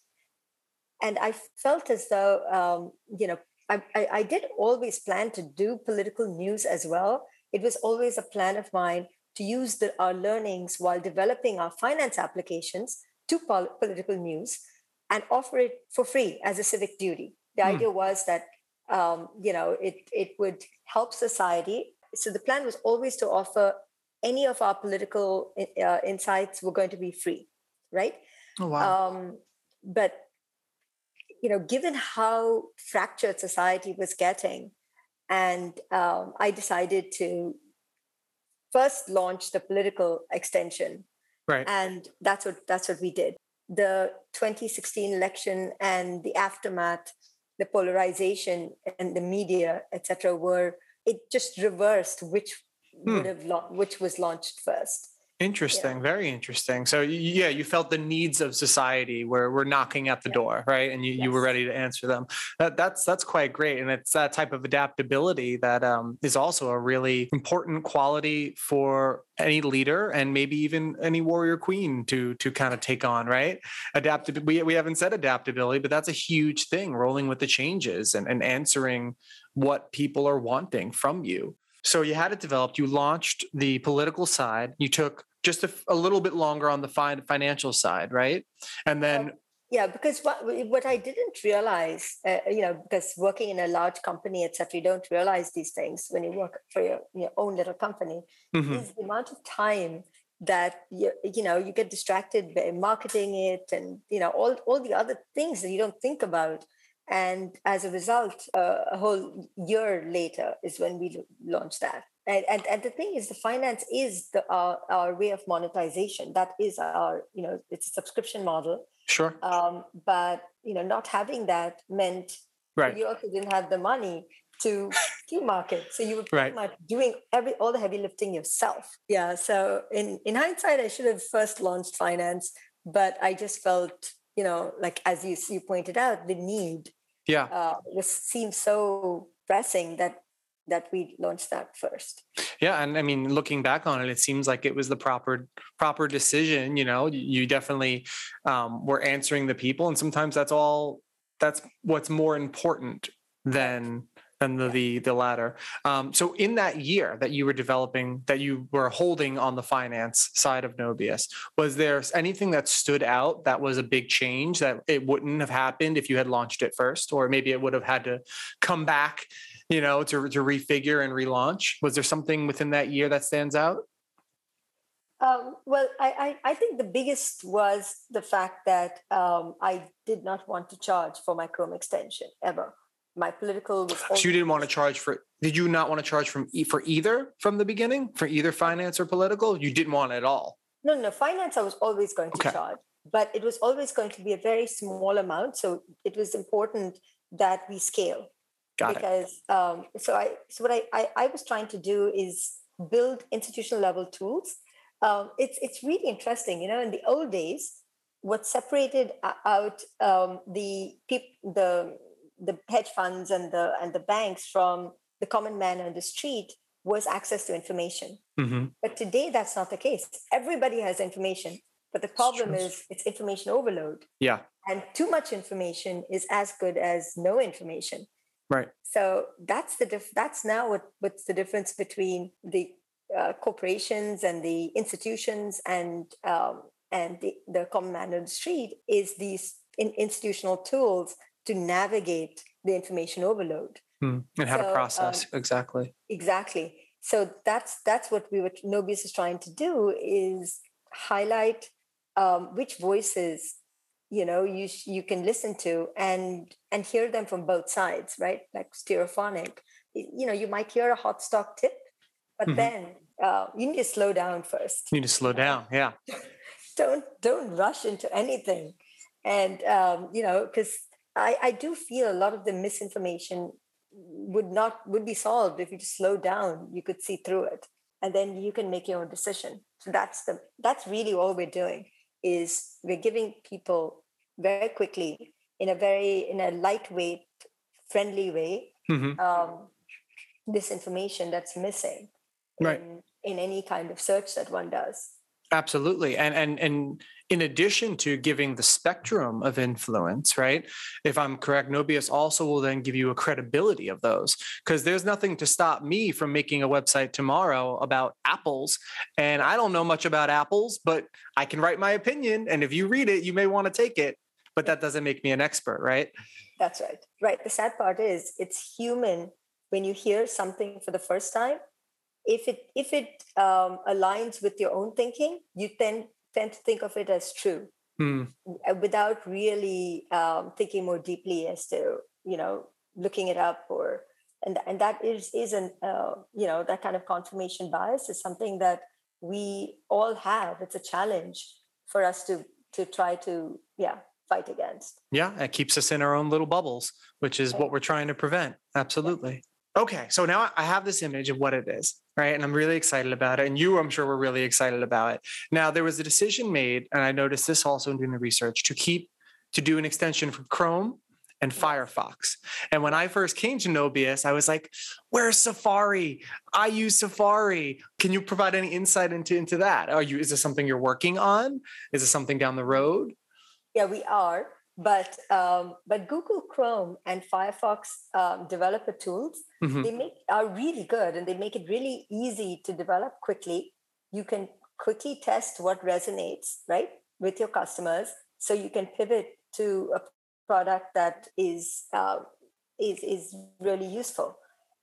And 1.03 1.19
I 1.19 1.35
felt 1.61 1.91
as 1.91 2.09
though 2.09 2.41
um, 2.51 2.91
you 3.19 3.27
know 3.27 3.37
I, 3.69 3.83
I, 3.95 4.07
I 4.11 4.23
did 4.23 4.45
always 4.57 4.97
plan 4.97 5.29
to 5.31 5.43
do 5.43 5.79
political 5.85 6.35
news 6.35 6.65
as 6.65 6.87
well 6.87 7.27
it 7.53 7.61
was 7.61 7.75
always 7.77 8.17
a 8.17 8.21
plan 8.21 8.57
of 8.57 8.71
mine 8.73 9.07
to 9.35 9.43
use 9.43 9.75
the, 9.75 9.93
our 9.99 10.13
learnings 10.13 10.77
while 10.79 10.99
developing 10.99 11.59
our 11.59 11.71
finance 11.71 12.17
applications 12.17 12.99
to 13.27 13.39
pol- 13.39 13.75
political 13.79 14.17
news 14.17 14.59
and 15.09 15.23
offer 15.31 15.59
it 15.59 15.79
for 15.91 16.03
free 16.03 16.39
as 16.43 16.59
a 16.59 16.63
civic 16.63 16.97
duty. 16.97 17.35
The 17.55 17.63
mm. 17.63 17.75
idea 17.75 17.91
was 17.91 18.25
that 18.25 18.45
um, 18.89 19.29
you 19.41 19.53
know 19.53 19.77
it 19.81 20.09
it 20.11 20.31
would 20.39 20.63
help 20.85 21.13
society. 21.13 21.95
So 22.15 22.31
the 22.31 22.39
plan 22.39 22.65
was 22.65 22.77
always 22.83 23.15
to 23.17 23.27
offer 23.27 23.75
any 24.23 24.45
of 24.45 24.61
our 24.61 24.75
political 24.75 25.53
uh, 25.81 25.97
insights 26.05 26.63
were 26.63 26.71
going 26.71 26.89
to 26.89 26.97
be 26.97 27.11
free, 27.11 27.47
right? 27.91 28.15
Oh, 28.59 28.67
wow. 28.67 29.09
Um, 29.09 29.37
but 29.83 30.13
you 31.43 31.49
know, 31.49 31.59
given 31.59 31.93
how 31.93 32.63
fractured 32.77 33.39
society 33.39 33.93
was 33.97 34.13
getting, 34.13 34.71
and 35.29 35.79
um, 35.91 36.33
I 36.39 36.51
decided 36.51 37.11
to 37.13 37.55
first 38.71 39.09
launch 39.09 39.51
the 39.51 39.59
political 39.59 40.21
extension. 40.31 41.05
Right. 41.47 41.67
And 41.67 42.07
that's 42.21 42.45
what 42.45 42.67
that's 42.67 42.89
what 42.89 43.01
we 43.01 43.11
did. 43.11 43.35
The 43.69 44.11
2016 44.33 45.13
election 45.13 45.71
and 45.79 46.23
the 46.23 46.35
aftermath, 46.35 47.13
the 47.59 47.65
polarization 47.65 48.71
and 48.99 49.15
the 49.15 49.21
media, 49.21 49.83
etc., 49.93 50.35
were 50.35 50.77
it 51.05 51.31
just 51.31 51.57
reversed 51.57 52.21
which 52.21 52.63
hmm. 53.03 53.13
would 53.13 53.25
have 53.25 53.43
which 53.71 53.99
was 53.99 54.19
launched 54.19 54.59
first. 54.63 55.16
Interesting, 55.39 55.97
yeah. 55.97 56.01
very 56.01 56.29
interesting. 56.29 56.87
So 56.87 57.01
yeah, 57.01 57.49
you 57.49 57.63
felt 57.63 57.91
the 57.91 57.97
needs 57.99 58.41
of 58.41 58.55
society 58.55 59.23
were 59.23 59.51
were 59.51 59.65
knocking 59.65 60.09
at 60.09 60.23
the 60.23 60.29
yeah. 60.29 60.33
door, 60.33 60.63
right? 60.65 60.91
And 60.91 61.05
you, 61.05 61.13
yes. 61.13 61.23
you 61.23 61.31
were 61.31 61.41
ready 61.41 61.65
to 61.65 61.75
answer 61.75 62.07
them. 62.07 62.25
That, 62.57 62.75
that's 62.75 63.05
that's 63.05 63.23
quite 63.23 63.53
great, 63.53 63.79
and 63.79 63.91
it's 63.91 64.13
that 64.13 64.33
type 64.33 64.51
of 64.51 64.65
adaptability 64.65 65.57
that 65.57 65.83
um, 65.83 66.17
is 66.23 66.35
also 66.35 66.69
a 66.69 66.79
really 66.79 67.29
important 67.31 67.83
quality 67.83 68.55
for 68.57 69.21
any 69.37 69.61
leader 69.61 70.09
and 70.09 70.33
maybe 70.33 70.57
even 70.57 70.95
any 71.03 71.21
warrior 71.21 71.57
queen 71.57 72.03
to 72.05 72.33
to 72.35 72.51
kind 72.51 72.73
of 72.73 72.79
take 72.79 73.05
on, 73.05 73.27
right? 73.27 73.59
Adaptability. 73.93 74.43
We 74.43 74.63
we 74.63 74.73
haven't 74.73 74.95
said 74.95 75.13
adaptability, 75.13 75.77
but 75.77 75.91
that's 75.91 76.09
a 76.09 76.13
huge 76.13 76.67
thing. 76.67 76.95
Rolling 76.95 77.27
with 77.27 77.37
the 77.37 77.47
changes 77.47 78.15
and 78.15 78.27
and 78.27 78.41
answering 78.41 79.15
what 79.53 79.91
people 79.91 80.27
are 80.27 80.39
wanting 80.39 80.91
from 80.91 81.23
you. 81.23 81.55
So 81.87 82.01
you 82.01 82.15
had 82.15 82.33
it 82.33 82.41
developed. 82.41 82.77
You 82.77 82.85
launched 82.85 83.45
the 83.53 83.79
political 83.79 84.25
side. 84.25 84.73
You 84.77 84.89
took 84.89 85.23
just 85.41 85.63
a, 85.63 85.71
a 85.87 85.95
little 85.95 86.19
bit 86.19 86.33
longer 86.33 86.69
on 86.69 86.81
the 86.81 86.89
fi- 86.89 87.21
financial 87.33 87.71
side, 87.71 88.11
right? 88.11 88.45
And 88.85 89.01
then. 89.01 89.31
yeah, 89.77 89.87
because 89.95 90.19
what 90.25 90.37
what 90.73 90.85
I 90.85 90.97
didn't 90.97 91.35
realize, 91.49 92.05
uh, 92.29 92.39
you 92.55 92.61
know, 92.65 92.73
because 92.83 93.07
working 93.17 93.49
in 93.53 93.59
a 93.59 93.69
large 93.79 93.99
company, 94.09 94.43
etc., 94.43 94.67
you 94.79 94.83
don't 94.91 95.07
realize 95.17 95.47
these 95.57 95.71
things 95.79 96.07
when 96.13 96.23
you 96.25 96.33
work 96.43 96.55
for 96.73 96.81
your, 96.81 96.99
your 97.13 97.33
own 97.37 97.55
little 97.59 97.77
company. 97.85 98.19
Mm-hmm. 98.53 98.73
Is 98.73 98.91
the 98.97 99.03
amount 99.03 99.31
of 99.31 99.37
time 99.45 100.03
that 100.41 100.73
you 100.91 101.09
you 101.35 101.43
know 101.47 101.57
you 101.65 101.71
get 101.71 101.89
distracted 101.95 102.43
by 102.53 102.71
marketing 102.89 103.31
it 103.51 103.65
and 103.77 103.87
you 104.13 104.19
know 104.21 104.31
all 104.39 104.53
all 104.67 104.79
the 104.87 104.93
other 105.01 105.17
things 105.37 105.61
that 105.61 105.71
you 105.73 105.79
don't 105.83 106.01
think 106.05 106.21
about 106.21 106.59
and 107.09 107.55
as 107.65 107.85
a 107.85 107.91
result, 107.91 108.43
uh, 108.53 108.79
a 108.91 108.97
whole 108.97 109.49
year 109.57 110.05
later 110.09 110.55
is 110.63 110.79
when 110.79 110.99
we 110.99 111.23
launched 111.45 111.81
that. 111.81 112.03
And, 112.25 112.43
and, 112.49 112.67
and 112.67 112.83
the 112.83 112.89
thing 112.89 113.13
is, 113.15 113.29
the 113.29 113.35
finance 113.35 113.85
is 113.93 114.29
the, 114.33 114.43
our, 114.49 114.79
our 114.89 115.15
way 115.15 115.29
of 115.29 115.39
monetization. 115.47 116.33
That 116.33 116.51
is 116.59 116.77
our, 116.77 117.23
you 117.33 117.41
know, 117.43 117.61
it's 117.71 117.87
a 117.87 117.91
subscription 117.91 118.43
model. 118.43 118.85
Sure. 119.07 119.35
Um, 119.41 119.85
but, 120.05 120.41
you 120.63 120.73
know, 120.73 120.83
not 120.83 121.07
having 121.07 121.45
that 121.45 121.81
meant 121.89 122.33
right. 122.75 122.97
you 122.97 123.07
also 123.07 123.27
didn't 123.31 123.53
have 123.53 123.69
the 123.69 123.77
money 123.77 124.27
to 124.61 124.91
to 125.29 125.41
market. 125.41 125.87
So 125.91 126.03
you 126.03 126.17
were 126.17 126.23
pretty 126.23 126.43
right. 126.43 126.55
much 126.55 126.73
doing 126.87 127.13
every 127.33 127.53
all 127.53 127.71
the 127.71 127.79
heavy 127.79 127.97
lifting 127.97 128.33
yourself. 128.33 128.97
Yeah. 129.07 129.35
So 129.35 129.83
in 129.91 130.19
in 130.25 130.35
hindsight, 130.35 130.79
I 130.79 130.87
should 130.87 131.05
have 131.05 131.23
first 131.23 131.61
launched 131.61 131.95
finance, 131.95 132.51
but 132.85 133.17
I 133.21 133.33
just 133.33 133.61
felt, 133.61 134.13
you 134.37 134.43
know, 134.43 134.73
like 134.79 135.01
as 135.05 135.25
you 135.25 135.35
you 135.49 135.59
pointed 135.59 135.97
out, 135.97 136.27
the 136.27 136.35
need 136.35 136.91
yeah 137.27 137.45
uh, 137.51 137.73
this 137.95 138.09
seems 138.09 138.55
so 138.55 139.27
pressing 139.45 139.97
that 139.97 140.21
that 140.69 140.87
we 140.91 141.15
launched 141.19 141.49
that 141.49 141.75
first 141.77 142.23
Yeah, 142.61 142.81
and 142.81 142.97
I 142.97 143.01
mean, 143.01 143.33
looking 143.33 143.61
back 143.61 143.87
on 143.87 144.01
it, 144.01 144.09
it 144.09 144.19
seems 144.19 144.47
like 144.47 144.65
it 144.65 144.75
was 144.75 144.87
the 144.87 144.95
proper 144.95 145.47
proper 145.77 146.07
decision. 146.07 146.77
You 146.77 146.85
know, 146.85 147.07
you 147.07 147.45
definitely 147.45 148.05
um, 148.45 148.85
were 148.85 149.01
answering 149.01 149.47
the 149.47 149.55
people, 149.55 149.87
and 149.87 149.97
sometimes 149.97 150.35
that's 150.35 150.51
all. 150.51 151.01
That's 151.39 151.61
what's 151.83 152.09
more 152.09 152.35
important 152.35 153.09
than 153.45 154.07
than 154.39 154.55
the 154.55 154.69
the, 154.69 154.99
the 154.99 155.13
latter. 155.13 155.55
Um, 155.85 156.13
so 156.13 156.33
in 156.33 156.55
that 156.55 156.79
year 156.79 157.17
that 157.21 157.31
you 157.31 157.45
were 157.45 157.53
developing, 157.53 158.23
that 158.27 158.39
you 158.39 158.67
were 158.71 158.89
holding 158.89 159.37
on 159.37 159.55
the 159.55 159.63
finance 159.63 160.29
side 160.33 160.63
of 160.63 160.75
Nobias, 160.77 161.27
was 161.57 161.75
there 161.75 162.01
anything 162.13 162.51
that 162.51 162.67
stood 162.67 163.03
out 163.03 163.45
that 163.45 163.59
was 163.61 163.77
a 163.77 163.83
big 163.83 164.09
change 164.09 164.59
that 164.59 164.81
it 164.87 165.05
wouldn't 165.05 165.39
have 165.39 165.49
happened 165.49 165.97
if 165.97 166.09
you 166.09 166.17
had 166.17 166.27
launched 166.27 166.61
it 166.61 166.73
first, 166.75 167.11
or 167.11 167.29
maybe 167.29 167.51
it 167.51 167.61
would 167.61 167.73
have 167.73 167.83
had 167.83 168.03
to 168.03 168.19
come 168.61 168.85
back, 168.85 169.25
you 169.69 169.81
know, 169.81 170.03
to 170.03 170.29
to 170.29 170.39
refigure 170.39 171.03
and 171.03 171.13
relaunch? 171.13 171.75
Was 171.81 171.95
there 171.95 172.03
something 172.03 172.47
within 172.47 172.71
that 172.71 172.89
year 172.89 173.09
that 173.09 173.23
stands 173.23 173.55
out? 173.55 173.83
Um, 175.19 175.55
well, 175.65 175.87
I, 175.99 176.37
I, 176.45 176.51
I, 176.51 176.53
think 176.53 176.77
the 176.77 176.83
biggest 176.83 177.43
was 177.43 178.01
the 178.11 178.21
fact 178.21 178.67
that 178.67 178.99
um, 179.09 179.55
I 179.59 179.85
did 180.05 180.23
not 180.23 180.47
want 180.47 180.69
to 180.69 180.77
charge 180.77 181.17
for 181.25 181.33
my 181.33 181.47
Chrome 181.47 181.73
extension 181.73 182.27
ever 182.43 182.75
my 183.17 183.31
political 183.31 183.87
was 183.87 183.97
so 183.97 184.27
you 184.27 184.31
didn't 184.31 184.47
want 184.47 184.61
to 184.61 184.67
charge 184.67 184.99
for 184.99 185.23
did 185.41 185.55
you 185.55 185.67
not 185.67 185.89
want 185.89 185.99
to 185.99 186.03
charge 186.03 186.29
from 186.29 186.47
for 186.69 186.81
either 186.85 187.33
from 187.39 187.57
the 187.57 187.65
beginning? 187.65 188.09
For 188.15 188.27
either 188.27 188.51
finance 188.51 188.99
or 188.99 189.05
political? 189.05 189.57
You 189.57 189.71
didn't 189.71 189.93
want 189.93 190.11
it 190.11 190.17
at 190.17 190.23
all? 190.23 190.57
No 190.83 190.93
no 190.99 191.11
finance 191.11 191.57
i 191.57 191.61
was 191.61 191.75
always 191.75 192.13
going 192.13 192.31
to 192.31 192.37
okay. 192.37 192.51
charge 192.51 192.77
but 193.11 193.31
it 193.33 193.43
was 193.43 193.57
always 193.57 193.91
going 193.91 194.09
to 194.11 194.21
be 194.21 194.33
a 194.33 194.37
very 194.37 194.67
small 194.67 195.17
amount 195.17 195.57
so 195.57 195.81
it 196.03 196.15
was 196.15 196.35
important 196.35 196.99
that 197.31 197.61
we 197.69 197.79
scale. 197.79 198.27
Got 198.77 198.95
because 198.95 199.41
it. 199.49 199.51
Um, 199.51 199.85
so 199.97 200.13
i 200.15 200.29
so 200.49 200.63
what 200.63 200.71
I, 200.71 200.83
I, 200.93 201.09
I 201.23 201.27
was 201.27 201.43
trying 201.43 201.67
to 201.67 201.77
do 201.77 202.11
is 202.13 202.57
build 202.91 203.23
institutional 203.31 203.81
level 203.81 204.05
tools. 204.05 204.57
Um, 205.01 205.31
it's 205.37 205.57
it's 205.61 205.83
really 205.83 206.07
interesting 206.07 206.61
you 206.61 206.67
know 206.67 206.81
in 206.81 206.91
the 206.91 207.01
old 207.07 207.31
days 207.31 207.81
what 208.21 208.45
separated 208.45 209.11
out 209.45 209.81
um, 209.99 210.39
the 210.47 210.93
people 211.07 211.53
the 211.53 211.97
the 212.39 212.57
hedge 212.69 212.89
funds 212.95 213.31
and 213.31 213.51
the 213.51 213.73
and 213.81 213.93
the 213.93 213.99
banks 213.99 214.45
from 214.47 214.91
the 215.19 215.25
common 215.25 215.57
man 215.57 215.81
on 215.81 215.93
the 215.93 216.01
street 216.01 216.53
was 216.83 217.07
access 217.07 217.45
to 217.47 217.55
information. 217.55 218.17
Mm-hmm. 218.39 218.65
But 218.81 218.95
today 218.95 219.29
that's 219.29 219.55
not 219.55 219.69
the 219.69 219.77
case. 219.77 220.07
Everybody 220.31 220.79
has 220.81 220.99
information, 220.99 221.59
but 221.91 222.01
the 222.01 222.07
problem 222.07 222.53
is 222.53 222.83
it's 222.89 223.05
information 223.05 223.51
overload. 223.51 224.05
Yeah. 224.19 224.39
And 224.69 224.83
too 224.93 225.09
much 225.09 225.33
information 225.33 226.03
is 226.09 226.25
as 226.29 226.53
good 226.59 226.77
as 226.77 227.13
no 227.17 227.41
information. 227.41 228.07
Right. 228.49 228.69
So 228.83 229.25
that's 229.45 229.77
the 229.77 229.85
diff- 229.85 230.13
that's 230.15 230.45
now 230.45 230.69
what 230.69 230.83
what's 230.99 231.25
the 231.25 231.33
difference 231.33 231.73
between 231.73 232.31
the 232.43 232.71
uh, 233.17 233.33
corporations 233.33 234.23
and 234.23 234.43
the 234.43 234.65
institutions 234.75 235.61
and 235.65 236.05
um, 236.23 236.63
and 236.91 237.19
the, 237.21 237.33
the 237.47 237.67
common 237.71 237.91
man 237.91 238.13
on 238.13 238.21
the 238.21 238.27
street 238.27 238.77
is 238.87 239.17
these 239.17 239.55
in 239.77 239.89
institutional 239.97 240.57
tools 240.57 241.15
to 241.47 241.55
navigate 241.55 242.43
the 242.63 242.75
information 242.75 243.23
overload. 243.23 243.79
Hmm. 243.99 244.19
and 244.37 244.47
how 244.47 244.57
so, 244.57 244.63
to 244.63 244.73
process 244.73 245.23
um, 245.23 245.39
exactly. 245.39 245.95
exactly. 246.07 246.75
So 247.01 247.31
that's 247.45 247.79
that's 247.83 248.11
what 248.11 248.25
we 248.31 248.41
were 248.41 248.51
Nobias 248.63 249.05
is 249.05 249.11
trying 249.11 249.39
to 249.39 249.51
do 249.51 249.95
is 249.99 250.59
highlight 250.93 251.69
um, 252.15 252.55
which 252.55 252.77
voices 252.77 253.55
you 254.11 254.25
know 254.25 254.43
you 254.43 254.67
you 254.85 255.01
can 255.01 255.25
listen 255.25 255.55
to 255.65 255.87
and 255.97 256.53
and 256.71 256.85
hear 256.85 257.09
them 257.11 257.25
from 257.25 257.47
both 257.47 257.69
sides 257.71 258.15
right? 258.19 258.41
Like 258.53 258.73
stereophonic. 258.73 259.53
You 259.95 260.27
know 260.27 260.33
you 260.33 260.47
might 260.47 260.71
hear 260.71 260.91
a 260.91 260.95
hot 260.95 261.23
stock 261.23 261.57
tip 261.57 261.73
but 262.37 262.49
mm-hmm. 262.49 262.57
then 262.57 262.85
uh, 263.23 263.47
you 263.57 263.65
need 263.71 263.77
to 263.77 263.83
slow 263.83 264.13
down 264.13 264.43
first. 264.43 264.89
You 264.91 264.97
need 264.97 265.07
to 265.07 265.15
slow 265.21 265.33
down 265.33 265.65
yeah. 265.71 265.93
Don't 266.77 267.03
don't 267.21 267.55
rush 267.55 267.85
into 267.85 268.07
anything. 268.15 268.75
And 269.25 269.63
um, 269.63 270.09
you 270.13 270.21
know 270.21 270.45
because 270.45 270.71
I, 271.17 271.37
I 271.41 271.51
do 271.51 271.75
feel 271.75 272.11
a 272.11 272.13
lot 272.13 272.33
of 272.33 272.45
the 272.45 272.53
misinformation 272.53 273.51
would 273.91 274.45
not 274.45 274.87
would 274.87 275.05
be 275.05 275.13
solved 275.13 275.59
if 275.59 275.71
you 275.71 275.77
just 275.77 275.97
slow 275.97 276.17
down 276.17 276.67
you 276.71 276.83
could 276.83 277.01
see 277.01 277.17
through 277.25 277.45
it 277.45 277.65
and 278.01 278.13
then 278.13 278.37
you 278.37 278.51
can 278.51 278.69
make 278.69 278.87
your 278.87 279.01
own 279.01 279.09
decision 279.09 279.61
so 279.79 279.91
that's 279.91 280.23
the 280.25 280.39
that's 280.59 280.85
really 280.87 281.13
all 281.13 281.35
we're 281.35 281.49
doing 281.49 281.85
is 282.23 282.77
we're 282.83 283.01
giving 283.01 283.33
people 283.49 284.03
very 284.37 284.69
quickly 284.69 285.33
in 285.59 285.69
a 285.69 285.75
very 285.75 286.29
in 286.29 286.39
a 286.39 286.51
lightweight 286.51 287.21
friendly 287.89 288.29
way 288.29 288.69
mm-hmm. 288.89 289.19
um, 289.19 289.67
this 290.45 290.69
information 290.69 291.31
that's 291.31 291.57
missing 291.57 292.09
right. 292.61 292.81
in, 292.81 293.01
in 293.23 293.39
any 293.39 293.61
kind 293.61 293.89
of 293.89 293.99
search 293.99 294.35
that 294.35 294.51
one 294.51 294.69
does 294.69 295.11
absolutely 295.51 296.17
and 296.17 296.35
and 296.35 296.59
and 296.59 297.01
in 297.29 297.41
addition 297.41 297.97
to 297.97 298.15
giving 298.15 298.55
the 298.55 298.63
spectrum 298.63 299.43
of 299.43 299.59
influence, 299.59 300.37
right? 300.37 300.65
If 301.03 301.17
I'm 301.17 301.37
correct, 301.37 301.69
Nobias 301.69 302.09
also 302.09 302.45
will 302.45 302.61
then 302.61 302.81
give 302.81 302.95
you 302.95 303.09
a 303.09 303.15
credibility 303.15 303.89
of 303.89 303.99
those 303.99 304.37
because 304.63 304.83
there's 304.85 305.03
nothing 305.03 305.35
to 305.37 305.45
stop 305.45 305.83
me 305.83 306.11
from 306.11 306.31
making 306.31 306.63
a 306.63 306.69
website 306.69 307.11
tomorrow 307.11 307.77
about 307.79 308.15
apples. 308.23 308.79
And 309.17 309.41
I 309.41 309.57
don't 309.57 309.73
know 309.73 309.83
much 309.83 310.05
about 310.05 310.29
apples, 310.29 310.79
but 310.83 311.05
I 311.35 311.43
can 311.43 311.59
write 311.59 311.79
my 311.79 311.91
opinion. 311.91 312.47
And 312.49 312.63
if 312.63 312.71
you 312.71 312.87
read 312.87 313.09
it, 313.09 313.23
you 313.23 313.33
may 313.33 313.47
want 313.47 313.65
to 313.67 313.73
take 313.73 313.97
it, 313.97 314.17
but 314.55 314.65
that 314.67 314.79
doesn't 314.79 315.03
make 315.03 315.21
me 315.23 315.31
an 315.31 315.41
expert, 315.41 315.81
right? 315.81 316.09
That's 316.59 316.79
right. 316.79 316.97
Right. 317.21 317.43
The 317.43 317.49
sad 317.49 317.77
part 317.77 317.99
is 317.99 318.33
it's 318.39 318.75
human 318.77 319.31
when 319.69 319.83
you 319.83 319.93
hear 319.93 320.27
something 320.27 320.79
for 320.83 320.91
the 320.91 320.99
first 320.99 321.33
time. 321.33 321.57
If 322.27 322.47
it 322.47 322.69
if 322.75 322.93
it 322.93 323.23
um, 323.37 323.79
aligns 323.87 324.43
with 324.43 324.59
your 324.59 324.73
own 324.73 324.93
thinking, 324.93 325.39
you 325.55 325.69
then 325.79 326.09
tend 326.33 326.53
to 326.53 326.59
think 326.59 326.83
of 326.83 326.95
it 326.97 327.09
as 327.09 327.33
true. 327.33 327.67
Mm. 327.99 328.27
without 328.79 329.25
really 329.25 330.05
um, 330.11 330.53
thinking 330.55 330.85
more 330.85 330.99
deeply 330.99 331.47
as 331.47 331.65
to 331.69 331.97
you 332.23 332.37
know 332.37 332.67
looking 332.95 333.27
it 333.27 333.37
up 333.37 333.65
or 333.69 334.03
and 334.45 334.59
and 334.67 334.79
that 334.79 335.03
is 335.03 335.31
is 335.33 335.53
an 335.53 335.71
uh, 335.81 336.11
you 336.35 336.45
know 336.45 336.63
that 336.67 336.83
kind 336.83 336.95
of 336.95 337.07
confirmation 337.07 337.71
bias 337.71 338.07
is 338.07 338.21
something 338.21 338.59
that 338.59 338.81
we 339.21 339.77
all 339.89 340.13
have. 340.13 340.57
It's 340.61 340.75
a 340.75 340.79
challenge 340.79 341.43
for 341.87 342.03
us 342.03 342.23
to 342.25 342.45
to 342.73 342.85
try 342.85 343.15
to 343.15 343.59
yeah 343.77 343.97
fight 344.29 344.47
against. 344.49 345.01
Yeah 345.11 345.31
it 345.41 345.51
keeps 345.51 345.75
us 345.77 345.91
in 345.91 346.03
our 346.03 346.13
own 346.13 346.29
little 346.29 346.45
bubbles 346.45 346.93
which 347.19 347.39
is 347.39 347.55
what 347.55 347.71
we're 347.71 347.79
trying 347.79 348.07
to 348.09 348.13
prevent. 348.13 348.55
Absolutely 348.75 349.43
okay, 349.77 350.07
so 350.09 350.25
now 350.25 350.49
I 350.57 350.63
have 350.63 350.83
this 350.83 351.03
image 351.03 351.29
of 351.29 351.37
what 351.37 351.53
it 351.53 351.67
is, 351.67 351.95
right? 352.17 352.33
And 352.33 352.43
I'm 352.43 352.53
really 352.53 352.75
excited 352.75 353.13
about 353.13 353.39
it. 353.39 353.47
And 353.47 353.57
you, 353.57 353.77
I'm 353.77 353.89
sure, 353.89 354.05
were 354.05 354.17
really 354.17 354.41
excited 354.41 354.81
about 354.81 355.15
it. 355.15 355.21
Now, 355.51 355.71
there 355.71 355.83
was 355.83 355.99
a 355.99 356.03
decision 356.03 356.51
made, 356.51 356.87
and 356.91 357.03
I 357.03 357.11
noticed 357.11 357.45
this 357.47 357.65
also 357.65 357.91
in 357.91 357.97
doing 357.97 358.11
the 358.11 358.17
research, 358.17 358.63
to 358.63 358.73
keep 358.73 359.09
to 359.53 359.61
do 359.61 359.77
an 359.77 359.85
extension 359.85 360.31
for 360.31 360.43
Chrome 360.43 360.99
and 361.39 361.51
Firefox. 361.51 362.37
And 362.71 362.81
when 362.81 362.93
I 362.93 363.07
first 363.07 363.35
came 363.35 363.59
to 363.59 363.69
Nobias, 363.69 364.25
I 364.25 364.31
was 364.31 364.47
like, 364.47 364.69
where's 365.09 365.37
Safari? 365.37 366.23
I 366.53 366.67
use 366.67 366.99
Safari. 366.99 367.79
Can 367.99 368.11
you 368.11 368.21
provide 368.21 368.55
any 368.55 368.69
insight 368.69 369.13
into, 369.13 369.37
into 369.37 369.57
that? 369.57 369.89
Are 369.89 370.01
you 370.01 370.17
is 370.17 370.31
this 370.31 370.41
something 370.41 370.65
you're 370.67 370.77
working 370.77 371.17
on? 371.17 371.61
Is 371.93 372.01
this 372.01 372.09
something 372.09 372.37
down 372.37 372.55
the 372.55 372.65
road? 372.65 373.13
Yeah, 373.73 373.85
we 373.85 374.03
are. 374.03 374.47
But 374.77 375.17
um, 375.31 375.75
but 375.87 376.07
Google 376.07 376.41
Chrome 376.41 376.97
and 377.07 377.23
Firefox 377.33 377.79
um, 378.13 378.47
developer 378.47 378.91
tools 378.91 379.41
mm-hmm. 379.63 379.81
they 379.81 379.91
make 379.91 380.13
are 380.29 380.47
really 380.47 380.83
good 380.83 381.15
and 381.15 381.27
they 381.27 381.33
make 381.33 381.55
it 381.55 381.65
really 381.67 382.05
easy 382.11 382.61
to 382.65 382.73
develop 382.73 383.13
quickly. 383.21 383.73
You 384.11 384.23
can 384.23 384.49
quickly 384.77 385.19
test 385.23 385.59
what 385.59 385.83
resonates 385.83 386.57
right 386.69 386.89
with 387.19 387.39
your 387.39 387.47
customers, 387.47 388.09
so 388.37 388.53
you 388.53 388.69
can 388.69 388.85
pivot 388.85 389.25
to 389.55 389.91
a 389.95 389.99
product 390.47 390.93
that 390.93 391.27
is 391.37 391.85
uh, 391.91 392.17
is 392.79 392.99
is 393.03 393.35
really 393.59 393.87
useful. 393.87 394.37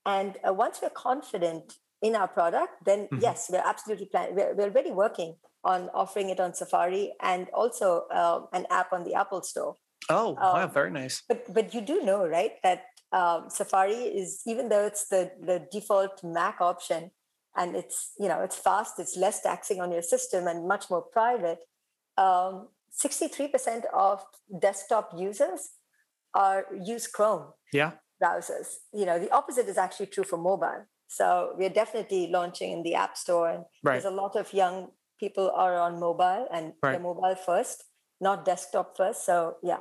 And 0.05 0.37
uh, 0.47 0.53
once 0.53 0.79
we're 0.81 0.89
confident 0.89 1.75
in 2.01 2.15
our 2.15 2.27
product, 2.27 2.73
then 2.85 3.05
mm-hmm. 3.05 3.19
yes, 3.21 3.49
we're 3.49 3.63
absolutely 3.65 4.07
planning. 4.11 4.35
We're, 4.35 4.53
we're 4.55 4.65
already 4.65 4.91
working 4.91 5.37
on 5.63 5.89
offering 5.93 6.29
it 6.29 6.39
on 6.39 6.53
Safari 6.53 7.13
and 7.21 7.47
also 7.53 8.05
uh, 8.13 8.41
an 8.53 8.65
app 8.69 8.93
on 8.93 9.03
the 9.03 9.15
Apple 9.15 9.41
Store. 9.41 9.75
Oh, 10.09 10.29
um, 10.29 10.35
wow, 10.35 10.67
very 10.67 10.91
nice. 10.91 11.23
But 11.27 11.53
but 11.53 11.73
you 11.73 11.81
do 11.81 12.03
know, 12.03 12.27
right, 12.27 12.53
that 12.63 12.85
um, 13.11 13.49
Safari 13.49 13.93
is 13.93 14.41
even 14.45 14.69
though 14.69 14.85
it's 14.85 15.07
the 15.07 15.31
the 15.41 15.67
default 15.71 16.23
Mac 16.23 16.61
option, 16.61 17.11
and 17.55 17.75
it's 17.75 18.11
you 18.19 18.27
know 18.27 18.41
it's 18.41 18.55
fast, 18.55 18.99
it's 18.99 19.17
less 19.17 19.41
taxing 19.41 19.81
on 19.81 19.91
your 19.91 20.01
system, 20.01 20.47
and 20.47 20.67
much 20.67 20.89
more 20.89 21.01
private. 21.01 21.59
Um, 22.17 22.69
63% 23.03 23.83
of 23.93 24.23
desktop 24.61 25.11
users 25.17 25.71
are 26.33 26.65
use 26.81 27.07
Chrome. 27.07 27.47
Yeah. 27.73 27.91
Browsers. 28.23 28.75
You 28.93 29.05
know, 29.05 29.19
the 29.19 29.29
opposite 29.31 29.67
is 29.67 29.77
actually 29.77 30.05
true 30.05 30.23
for 30.23 30.37
mobile. 30.37 30.85
So 31.07 31.53
we're 31.57 31.69
definitely 31.69 32.27
launching 32.27 32.71
in 32.71 32.83
the 32.83 32.95
App 32.95 33.17
Store, 33.17 33.49
and 33.49 33.65
right. 33.83 33.93
there's 33.93 34.05
a 34.05 34.15
lot 34.15 34.37
of 34.37 34.53
young 34.53 34.91
people 35.19 35.51
are 35.55 35.75
on 35.75 35.99
mobile 35.99 36.47
and 36.51 36.73
right. 36.81 36.91
they're 36.91 36.99
mobile 36.99 37.35
first, 37.35 37.85
not 38.19 38.45
desktop 38.45 38.97
first. 38.97 39.25
So 39.25 39.57
yeah, 39.63 39.79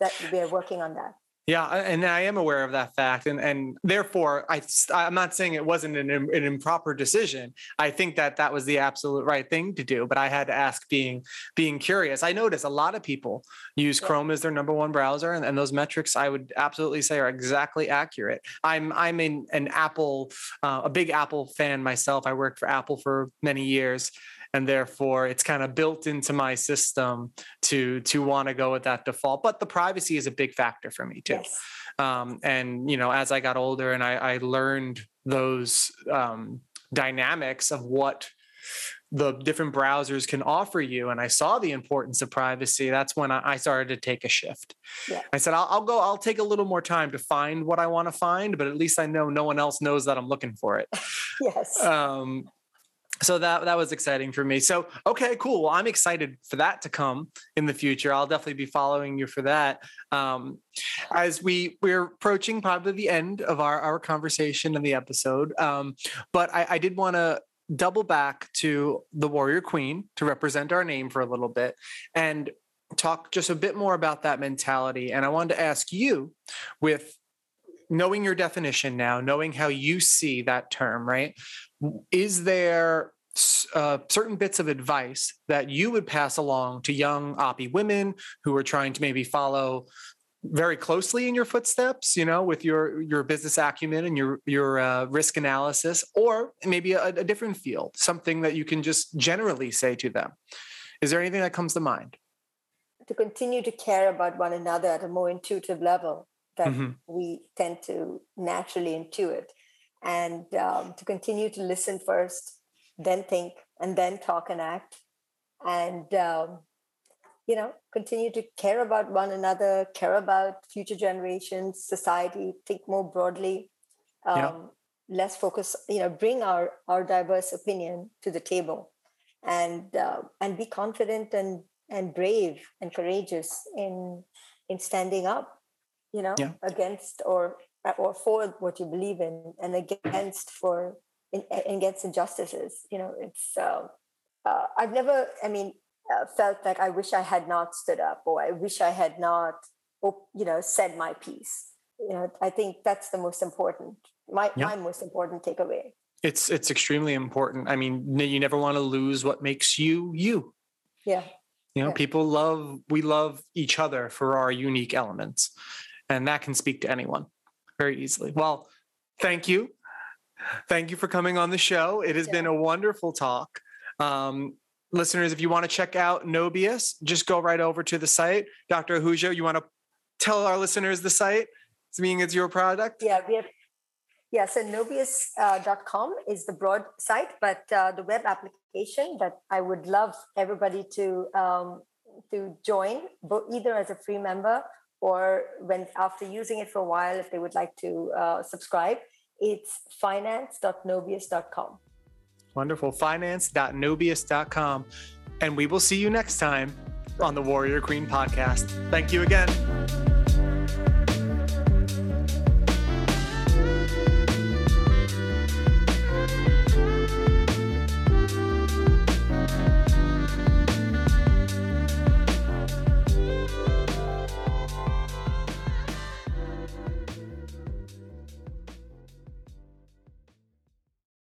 that 0.00 0.12
we 0.32 0.38
are 0.40 0.48
working 0.48 0.80
on 0.82 0.94
that 0.94 1.14
Yeah, 1.46 1.66
and 1.66 2.04
I 2.04 2.20
am 2.20 2.36
aware 2.36 2.62
of 2.62 2.70
that 2.72 2.94
fact, 2.94 3.26
and 3.26 3.40
and 3.40 3.76
therefore 3.82 4.44
I 4.48 4.62
I'm 4.94 5.14
not 5.14 5.34
saying 5.34 5.54
it 5.54 5.66
wasn't 5.66 5.96
an, 5.96 6.10
an 6.10 6.44
improper 6.44 6.94
decision. 6.94 7.54
I 7.76 7.90
think 7.90 8.14
that 8.16 8.36
that 8.36 8.52
was 8.52 8.64
the 8.66 8.78
absolute 8.78 9.24
right 9.24 9.48
thing 9.50 9.74
to 9.74 9.82
do, 9.82 10.06
but 10.06 10.16
I 10.16 10.28
had 10.28 10.46
to 10.46 10.54
ask, 10.54 10.88
being 10.88 11.24
being 11.56 11.80
curious. 11.80 12.22
I 12.22 12.32
notice 12.32 12.62
a 12.62 12.68
lot 12.68 12.94
of 12.94 13.02
people 13.02 13.42
use 13.74 13.98
Chrome 13.98 14.30
as 14.30 14.42
their 14.42 14.52
number 14.52 14.72
one 14.72 14.92
browser, 14.92 15.32
and, 15.32 15.44
and 15.44 15.58
those 15.58 15.72
metrics 15.72 16.14
I 16.14 16.28
would 16.28 16.52
absolutely 16.56 17.02
say 17.02 17.18
are 17.18 17.28
exactly 17.28 17.88
accurate. 17.88 18.42
I'm 18.62 18.92
I'm 18.92 19.18
in 19.18 19.46
an 19.50 19.68
Apple, 19.68 20.30
uh, 20.62 20.82
a 20.84 20.90
big 20.90 21.10
Apple 21.10 21.50
fan 21.56 21.82
myself. 21.82 22.28
I 22.28 22.34
worked 22.34 22.60
for 22.60 22.68
Apple 22.68 22.98
for 22.98 23.30
many 23.42 23.64
years, 23.64 24.12
and 24.54 24.68
therefore 24.68 25.26
it's 25.26 25.42
kind 25.42 25.62
of 25.62 25.74
built 25.74 26.06
into 26.06 26.32
my 26.32 26.54
system 26.54 27.32
to 27.62 28.00
to 28.00 28.22
want 28.22 28.48
to 28.48 28.54
go 28.54 28.72
with 28.72 28.84
that 28.84 29.04
default 29.04 29.42
but 29.42 29.60
the 29.60 29.66
privacy 29.66 30.16
is 30.16 30.26
a 30.26 30.30
big 30.30 30.52
factor 30.52 30.90
for 30.90 31.06
me 31.06 31.20
too 31.20 31.34
yes. 31.34 31.58
um, 31.98 32.38
and 32.42 32.90
you 32.90 32.96
know 32.96 33.10
as 33.10 33.32
i 33.32 33.40
got 33.40 33.56
older 33.56 33.92
and 33.92 34.02
i, 34.02 34.14
I 34.14 34.38
learned 34.38 35.00
those 35.24 35.90
um, 36.10 36.60
dynamics 36.92 37.70
of 37.70 37.82
what 37.82 38.28
the 39.12 39.32
different 39.32 39.74
browsers 39.74 40.28
can 40.28 40.42
offer 40.42 40.80
you 40.80 41.10
and 41.10 41.20
i 41.20 41.26
saw 41.26 41.58
the 41.58 41.72
importance 41.72 42.22
of 42.22 42.30
privacy 42.30 42.90
that's 42.90 43.16
when 43.16 43.30
i, 43.32 43.56
started 43.56 43.88
to 43.88 43.96
take 43.96 44.24
a 44.24 44.28
shift 44.28 44.76
yeah. 45.08 45.20
i 45.32 45.36
said 45.36 45.52
I'll, 45.54 45.66
I'll, 45.68 45.80
go 45.80 45.98
i'll 45.98 46.18
take 46.18 46.38
a 46.38 46.44
little 46.44 46.64
more 46.64 46.82
time 46.82 47.10
to 47.12 47.18
find 47.18 47.64
what 47.64 47.80
i 47.80 47.86
want 47.86 48.06
to 48.06 48.12
find 48.12 48.56
but 48.56 48.68
at 48.68 48.76
least 48.76 48.98
i 48.98 49.06
know 49.06 49.28
no 49.28 49.44
one 49.44 49.58
else 49.58 49.80
knows 49.80 50.04
that 50.04 50.16
i'm 50.16 50.28
looking 50.28 50.54
for 50.54 50.78
it 50.78 50.88
yes 51.40 51.82
um, 51.82 52.44
so 53.22 53.38
that 53.38 53.64
that 53.64 53.76
was 53.76 53.92
exciting 53.92 54.32
for 54.32 54.44
me. 54.44 54.60
So 54.60 54.86
okay, 55.06 55.36
cool. 55.36 55.64
Well, 55.64 55.72
I'm 55.72 55.86
excited 55.86 56.36
for 56.48 56.56
that 56.56 56.82
to 56.82 56.88
come 56.88 57.28
in 57.56 57.66
the 57.66 57.74
future. 57.74 58.12
I'll 58.12 58.26
definitely 58.26 58.54
be 58.54 58.66
following 58.66 59.18
you 59.18 59.26
for 59.26 59.42
that. 59.42 59.82
Um, 60.12 60.58
as 61.14 61.42
we 61.42 61.78
we're 61.82 62.04
approaching 62.04 62.60
probably 62.60 62.92
the 62.92 63.08
end 63.08 63.42
of 63.42 63.60
our 63.60 63.80
our 63.80 63.98
conversation 63.98 64.76
and 64.76 64.84
the 64.84 64.94
episode, 64.94 65.58
um, 65.58 65.96
but 66.32 66.52
I, 66.54 66.66
I 66.70 66.78
did 66.78 66.96
want 66.96 67.16
to 67.16 67.40
double 67.74 68.02
back 68.02 68.52
to 68.52 69.02
the 69.12 69.28
Warrior 69.28 69.60
Queen 69.60 70.08
to 70.16 70.24
represent 70.24 70.72
our 70.72 70.84
name 70.84 71.08
for 71.08 71.22
a 71.22 71.26
little 71.26 71.48
bit 71.48 71.76
and 72.14 72.50
talk 72.96 73.30
just 73.30 73.50
a 73.50 73.54
bit 73.54 73.76
more 73.76 73.94
about 73.94 74.22
that 74.22 74.40
mentality. 74.40 75.12
And 75.12 75.24
I 75.24 75.28
wanted 75.28 75.54
to 75.54 75.60
ask 75.60 75.92
you, 75.92 76.32
with 76.80 77.14
knowing 77.88 78.24
your 78.24 78.34
definition 78.34 78.96
now, 78.96 79.20
knowing 79.20 79.52
how 79.52 79.68
you 79.68 80.00
see 80.00 80.42
that 80.42 80.70
term, 80.70 81.08
right? 81.08 81.34
Is 82.10 82.44
there 82.44 83.12
uh, 83.74 83.98
certain 84.08 84.36
bits 84.36 84.58
of 84.58 84.68
advice 84.68 85.34
that 85.48 85.70
you 85.70 85.90
would 85.90 86.06
pass 86.06 86.36
along 86.36 86.82
to 86.82 86.92
young 86.92 87.36
oppie 87.36 87.72
women 87.72 88.14
who 88.44 88.56
are 88.56 88.62
trying 88.62 88.92
to 88.92 89.00
maybe 89.00 89.24
follow 89.24 89.86
very 90.42 90.76
closely 90.76 91.28
in 91.28 91.34
your 91.34 91.44
footsteps 91.44 92.16
you 92.16 92.24
know 92.24 92.42
with 92.42 92.64
your 92.64 93.02
your 93.02 93.22
business 93.22 93.58
acumen 93.58 94.06
and 94.06 94.16
your 94.16 94.40
your 94.46 94.78
uh, 94.78 95.04
risk 95.04 95.36
analysis 95.36 96.02
or 96.14 96.52
maybe 96.64 96.92
a, 96.92 97.08
a 97.08 97.24
different 97.24 97.56
field 97.56 97.94
something 97.94 98.40
that 98.40 98.54
you 98.54 98.64
can 98.64 98.82
just 98.82 99.16
generally 99.16 99.70
say 99.70 99.94
to 99.94 100.08
them? 100.08 100.32
Is 101.02 101.10
there 101.10 101.20
anything 101.20 101.40
that 101.40 101.52
comes 101.52 101.74
to 101.74 101.80
mind? 101.80 102.16
To 103.06 103.14
continue 103.14 103.62
to 103.62 103.70
care 103.70 104.08
about 104.08 104.38
one 104.38 104.52
another 104.52 104.88
at 104.88 105.04
a 105.04 105.08
more 105.08 105.30
intuitive 105.30 105.80
level 105.80 106.26
that 106.56 106.68
mm-hmm. 106.68 106.90
we 107.06 107.40
tend 107.56 107.82
to 107.82 108.20
naturally 108.36 108.92
intuit 108.92 109.46
and 110.02 110.52
um, 110.54 110.94
to 110.96 111.04
continue 111.04 111.50
to 111.50 111.62
listen 111.62 111.98
first, 112.04 112.58
then 112.98 113.22
think, 113.24 113.54
and 113.80 113.96
then 113.96 114.18
talk 114.18 114.50
and 114.50 114.60
act, 114.60 114.96
and 115.66 116.12
um, 116.14 116.60
you 117.46 117.56
know, 117.56 117.72
continue 117.92 118.30
to 118.32 118.42
care 118.56 118.80
about 118.80 119.10
one 119.10 119.32
another, 119.32 119.86
care 119.94 120.14
about 120.14 120.66
future 120.72 120.94
generations, 120.94 121.84
society, 121.84 122.54
think 122.66 122.82
more 122.86 123.10
broadly, 123.10 123.70
um, 124.26 124.38
yeah. 124.38 124.52
less 125.08 125.36
focus. 125.36 125.76
You 125.88 126.00
know, 126.00 126.10
bring 126.10 126.42
our 126.42 126.72
our 126.88 127.04
diverse 127.04 127.52
opinion 127.52 128.10
to 128.22 128.30
the 128.30 128.40
table, 128.40 128.90
and 129.44 129.94
uh, 129.94 130.22
and 130.40 130.56
be 130.56 130.66
confident 130.66 131.34
and 131.34 131.62
and 131.90 132.14
brave 132.14 132.60
and 132.80 132.94
courageous 132.94 133.62
in 133.76 134.24
in 134.68 134.78
standing 134.78 135.26
up 135.26 135.60
you 136.12 136.22
know 136.22 136.34
yeah. 136.38 136.52
against 136.62 137.22
or 137.24 137.56
or 137.98 138.14
for 138.14 138.54
what 138.58 138.78
you 138.78 138.86
believe 138.86 139.20
in 139.20 139.54
and 139.62 139.74
against 139.74 140.50
for 140.50 140.96
against 141.66 142.04
injustices 142.04 142.86
you 142.90 142.98
know 142.98 143.14
it's 143.20 143.56
uh, 143.56 143.86
uh, 144.44 144.66
i've 144.76 144.92
never 144.92 145.28
i 145.42 145.48
mean 145.48 145.72
uh, 146.12 146.26
felt 146.36 146.58
like 146.64 146.80
i 146.80 146.88
wish 146.88 147.12
i 147.12 147.20
had 147.20 147.48
not 147.48 147.74
stood 147.74 148.00
up 148.00 148.22
or 148.26 148.42
i 148.42 148.50
wish 148.50 148.80
i 148.80 148.90
had 148.90 149.18
not 149.18 149.54
you 150.02 150.44
know 150.44 150.60
said 150.60 150.96
my 150.96 151.12
piece. 151.14 151.68
You 151.98 152.14
know 152.14 152.32
i 152.40 152.50
think 152.50 152.78
that's 152.84 153.10
the 153.10 153.18
most 153.18 153.42
important 153.42 153.96
my, 154.32 154.50
yeah. 154.56 154.66
my 154.66 154.76
most 154.76 155.02
important 155.02 155.42
takeaway. 155.42 155.92
It's 156.22 156.50
it's 156.50 156.70
extremely 156.70 157.14
important. 157.14 157.68
I 157.68 157.76
mean 157.76 158.18
you 158.18 158.40
never 158.40 158.56
want 158.56 158.76
to 158.76 158.80
lose 158.80 159.24
what 159.24 159.42
makes 159.42 159.78
you 159.78 160.12
you. 160.14 160.54
Yeah. 161.06 161.22
You 161.74 161.82
know 161.82 161.88
yeah. 161.88 161.94
people 161.94 162.24
love 162.24 162.80
we 162.88 163.02
love 163.02 163.42
each 163.54 163.78
other 163.78 164.08
for 164.10 164.38
our 164.38 164.50
unique 164.50 164.94
elements 164.94 165.50
and 166.08 166.28
that 166.28 166.42
can 166.42 166.54
speak 166.54 166.82
to 166.82 166.90
anyone 166.90 167.26
very 167.80 167.96
easily. 168.04 168.30
Well, 168.30 168.68
thank 169.20 169.48
you. 169.48 169.70
Thank 170.68 170.90
you 170.90 170.96
for 170.98 171.08
coming 171.08 171.38
on 171.38 171.48
the 171.48 171.58
show. 171.58 172.02
It 172.02 172.14
has 172.14 172.26
yeah. 172.26 172.32
been 172.36 172.46
a 172.46 172.54
wonderful 172.54 173.12
talk. 173.12 173.60
Um, 173.98 174.56
listeners, 174.92 175.32
if 175.32 175.40
you 175.40 175.48
want 175.48 175.64
to 175.64 175.68
check 175.68 175.96
out 175.96 176.26
Nobias, 176.26 177.02
just 177.02 177.26
go 177.26 177.38
right 177.40 177.60
over 177.60 177.82
to 177.82 177.96
the 177.96 178.06
site. 178.06 178.46
Dr. 178.68 179.00
Ahuja, 179.00 179.34
you 179.34 179.44
want 179.44 179.56
to 179.56 179.64
tell 180.18 180.46
our 180.46 180.58
listeners 180.58 181.00
the 181.00 181.10
site, 181.10 181.48
being 181.98 182.20
it's 182.20 182.34
your 182.34 182.48
product? 182.48 183.02
Yeah, 183.02 183.20
we 183.26 183.36
have. 183.36 183.46
Yeah, 184.30 184.46
so 184.46 184.62
nobias.com 184.62 186.08
uh, 186.12 186.32
is 186.32 186.46
the 186.46 186.52
broad 186.52 186.84
site, 186.98 187.32
but 187.40 187.64
uh, 187.72 187.92
the 187.92 188.04
web 188.04 188.22
application 188.24 189.16
that 189.18 189.38
I 189.50 189.60
would 189.60 189.86
love 189.86 190.14
everybody 190.36 190.84
to 190.96 191.26
um, 191.34 191.82
to 192.30 192.56
join, 192.64 192.96
but 193.24 193.42
either 193.50 193.74
as 193.74 193.90
a 193.90 193.96
free 193.96 194.18
member 194.18 194.62
or 195.00 195.44
when 195.60 195.86
after 195.96 196.26
using 196.26 196.58
it 196.58 196.70
for 196.70 196.80
a 196.80 196.84
while, 196.84 197.16
if 197.16 197.30
they 197.30 197.38
would 197.38 197.54
like 197.54 197.74
to 197.76 198.12
uh, 198.12 198.42
subscribe, 198.42 198.98
it's 199.40 199.80
finance.nobias.com. 200.00 201.78
Wonderful. 202.54 202.92
Finance.nobias.com. 202.92 204.84
And 205.40 205.56
we 205.56 205.66
will 205.66 205.80
see 205.80 205.96
you 205.96 206.10
next 206.10 206.38
time 206.38 206.74
on 207.20 207.34
the 207.34 207.42
Warrior 207.42 207.80
Queen 207.80 208.06
podcast. 208.06 208.68
Thank 208.90 209.12
you 209.12 209.22
again. 209.22 209.48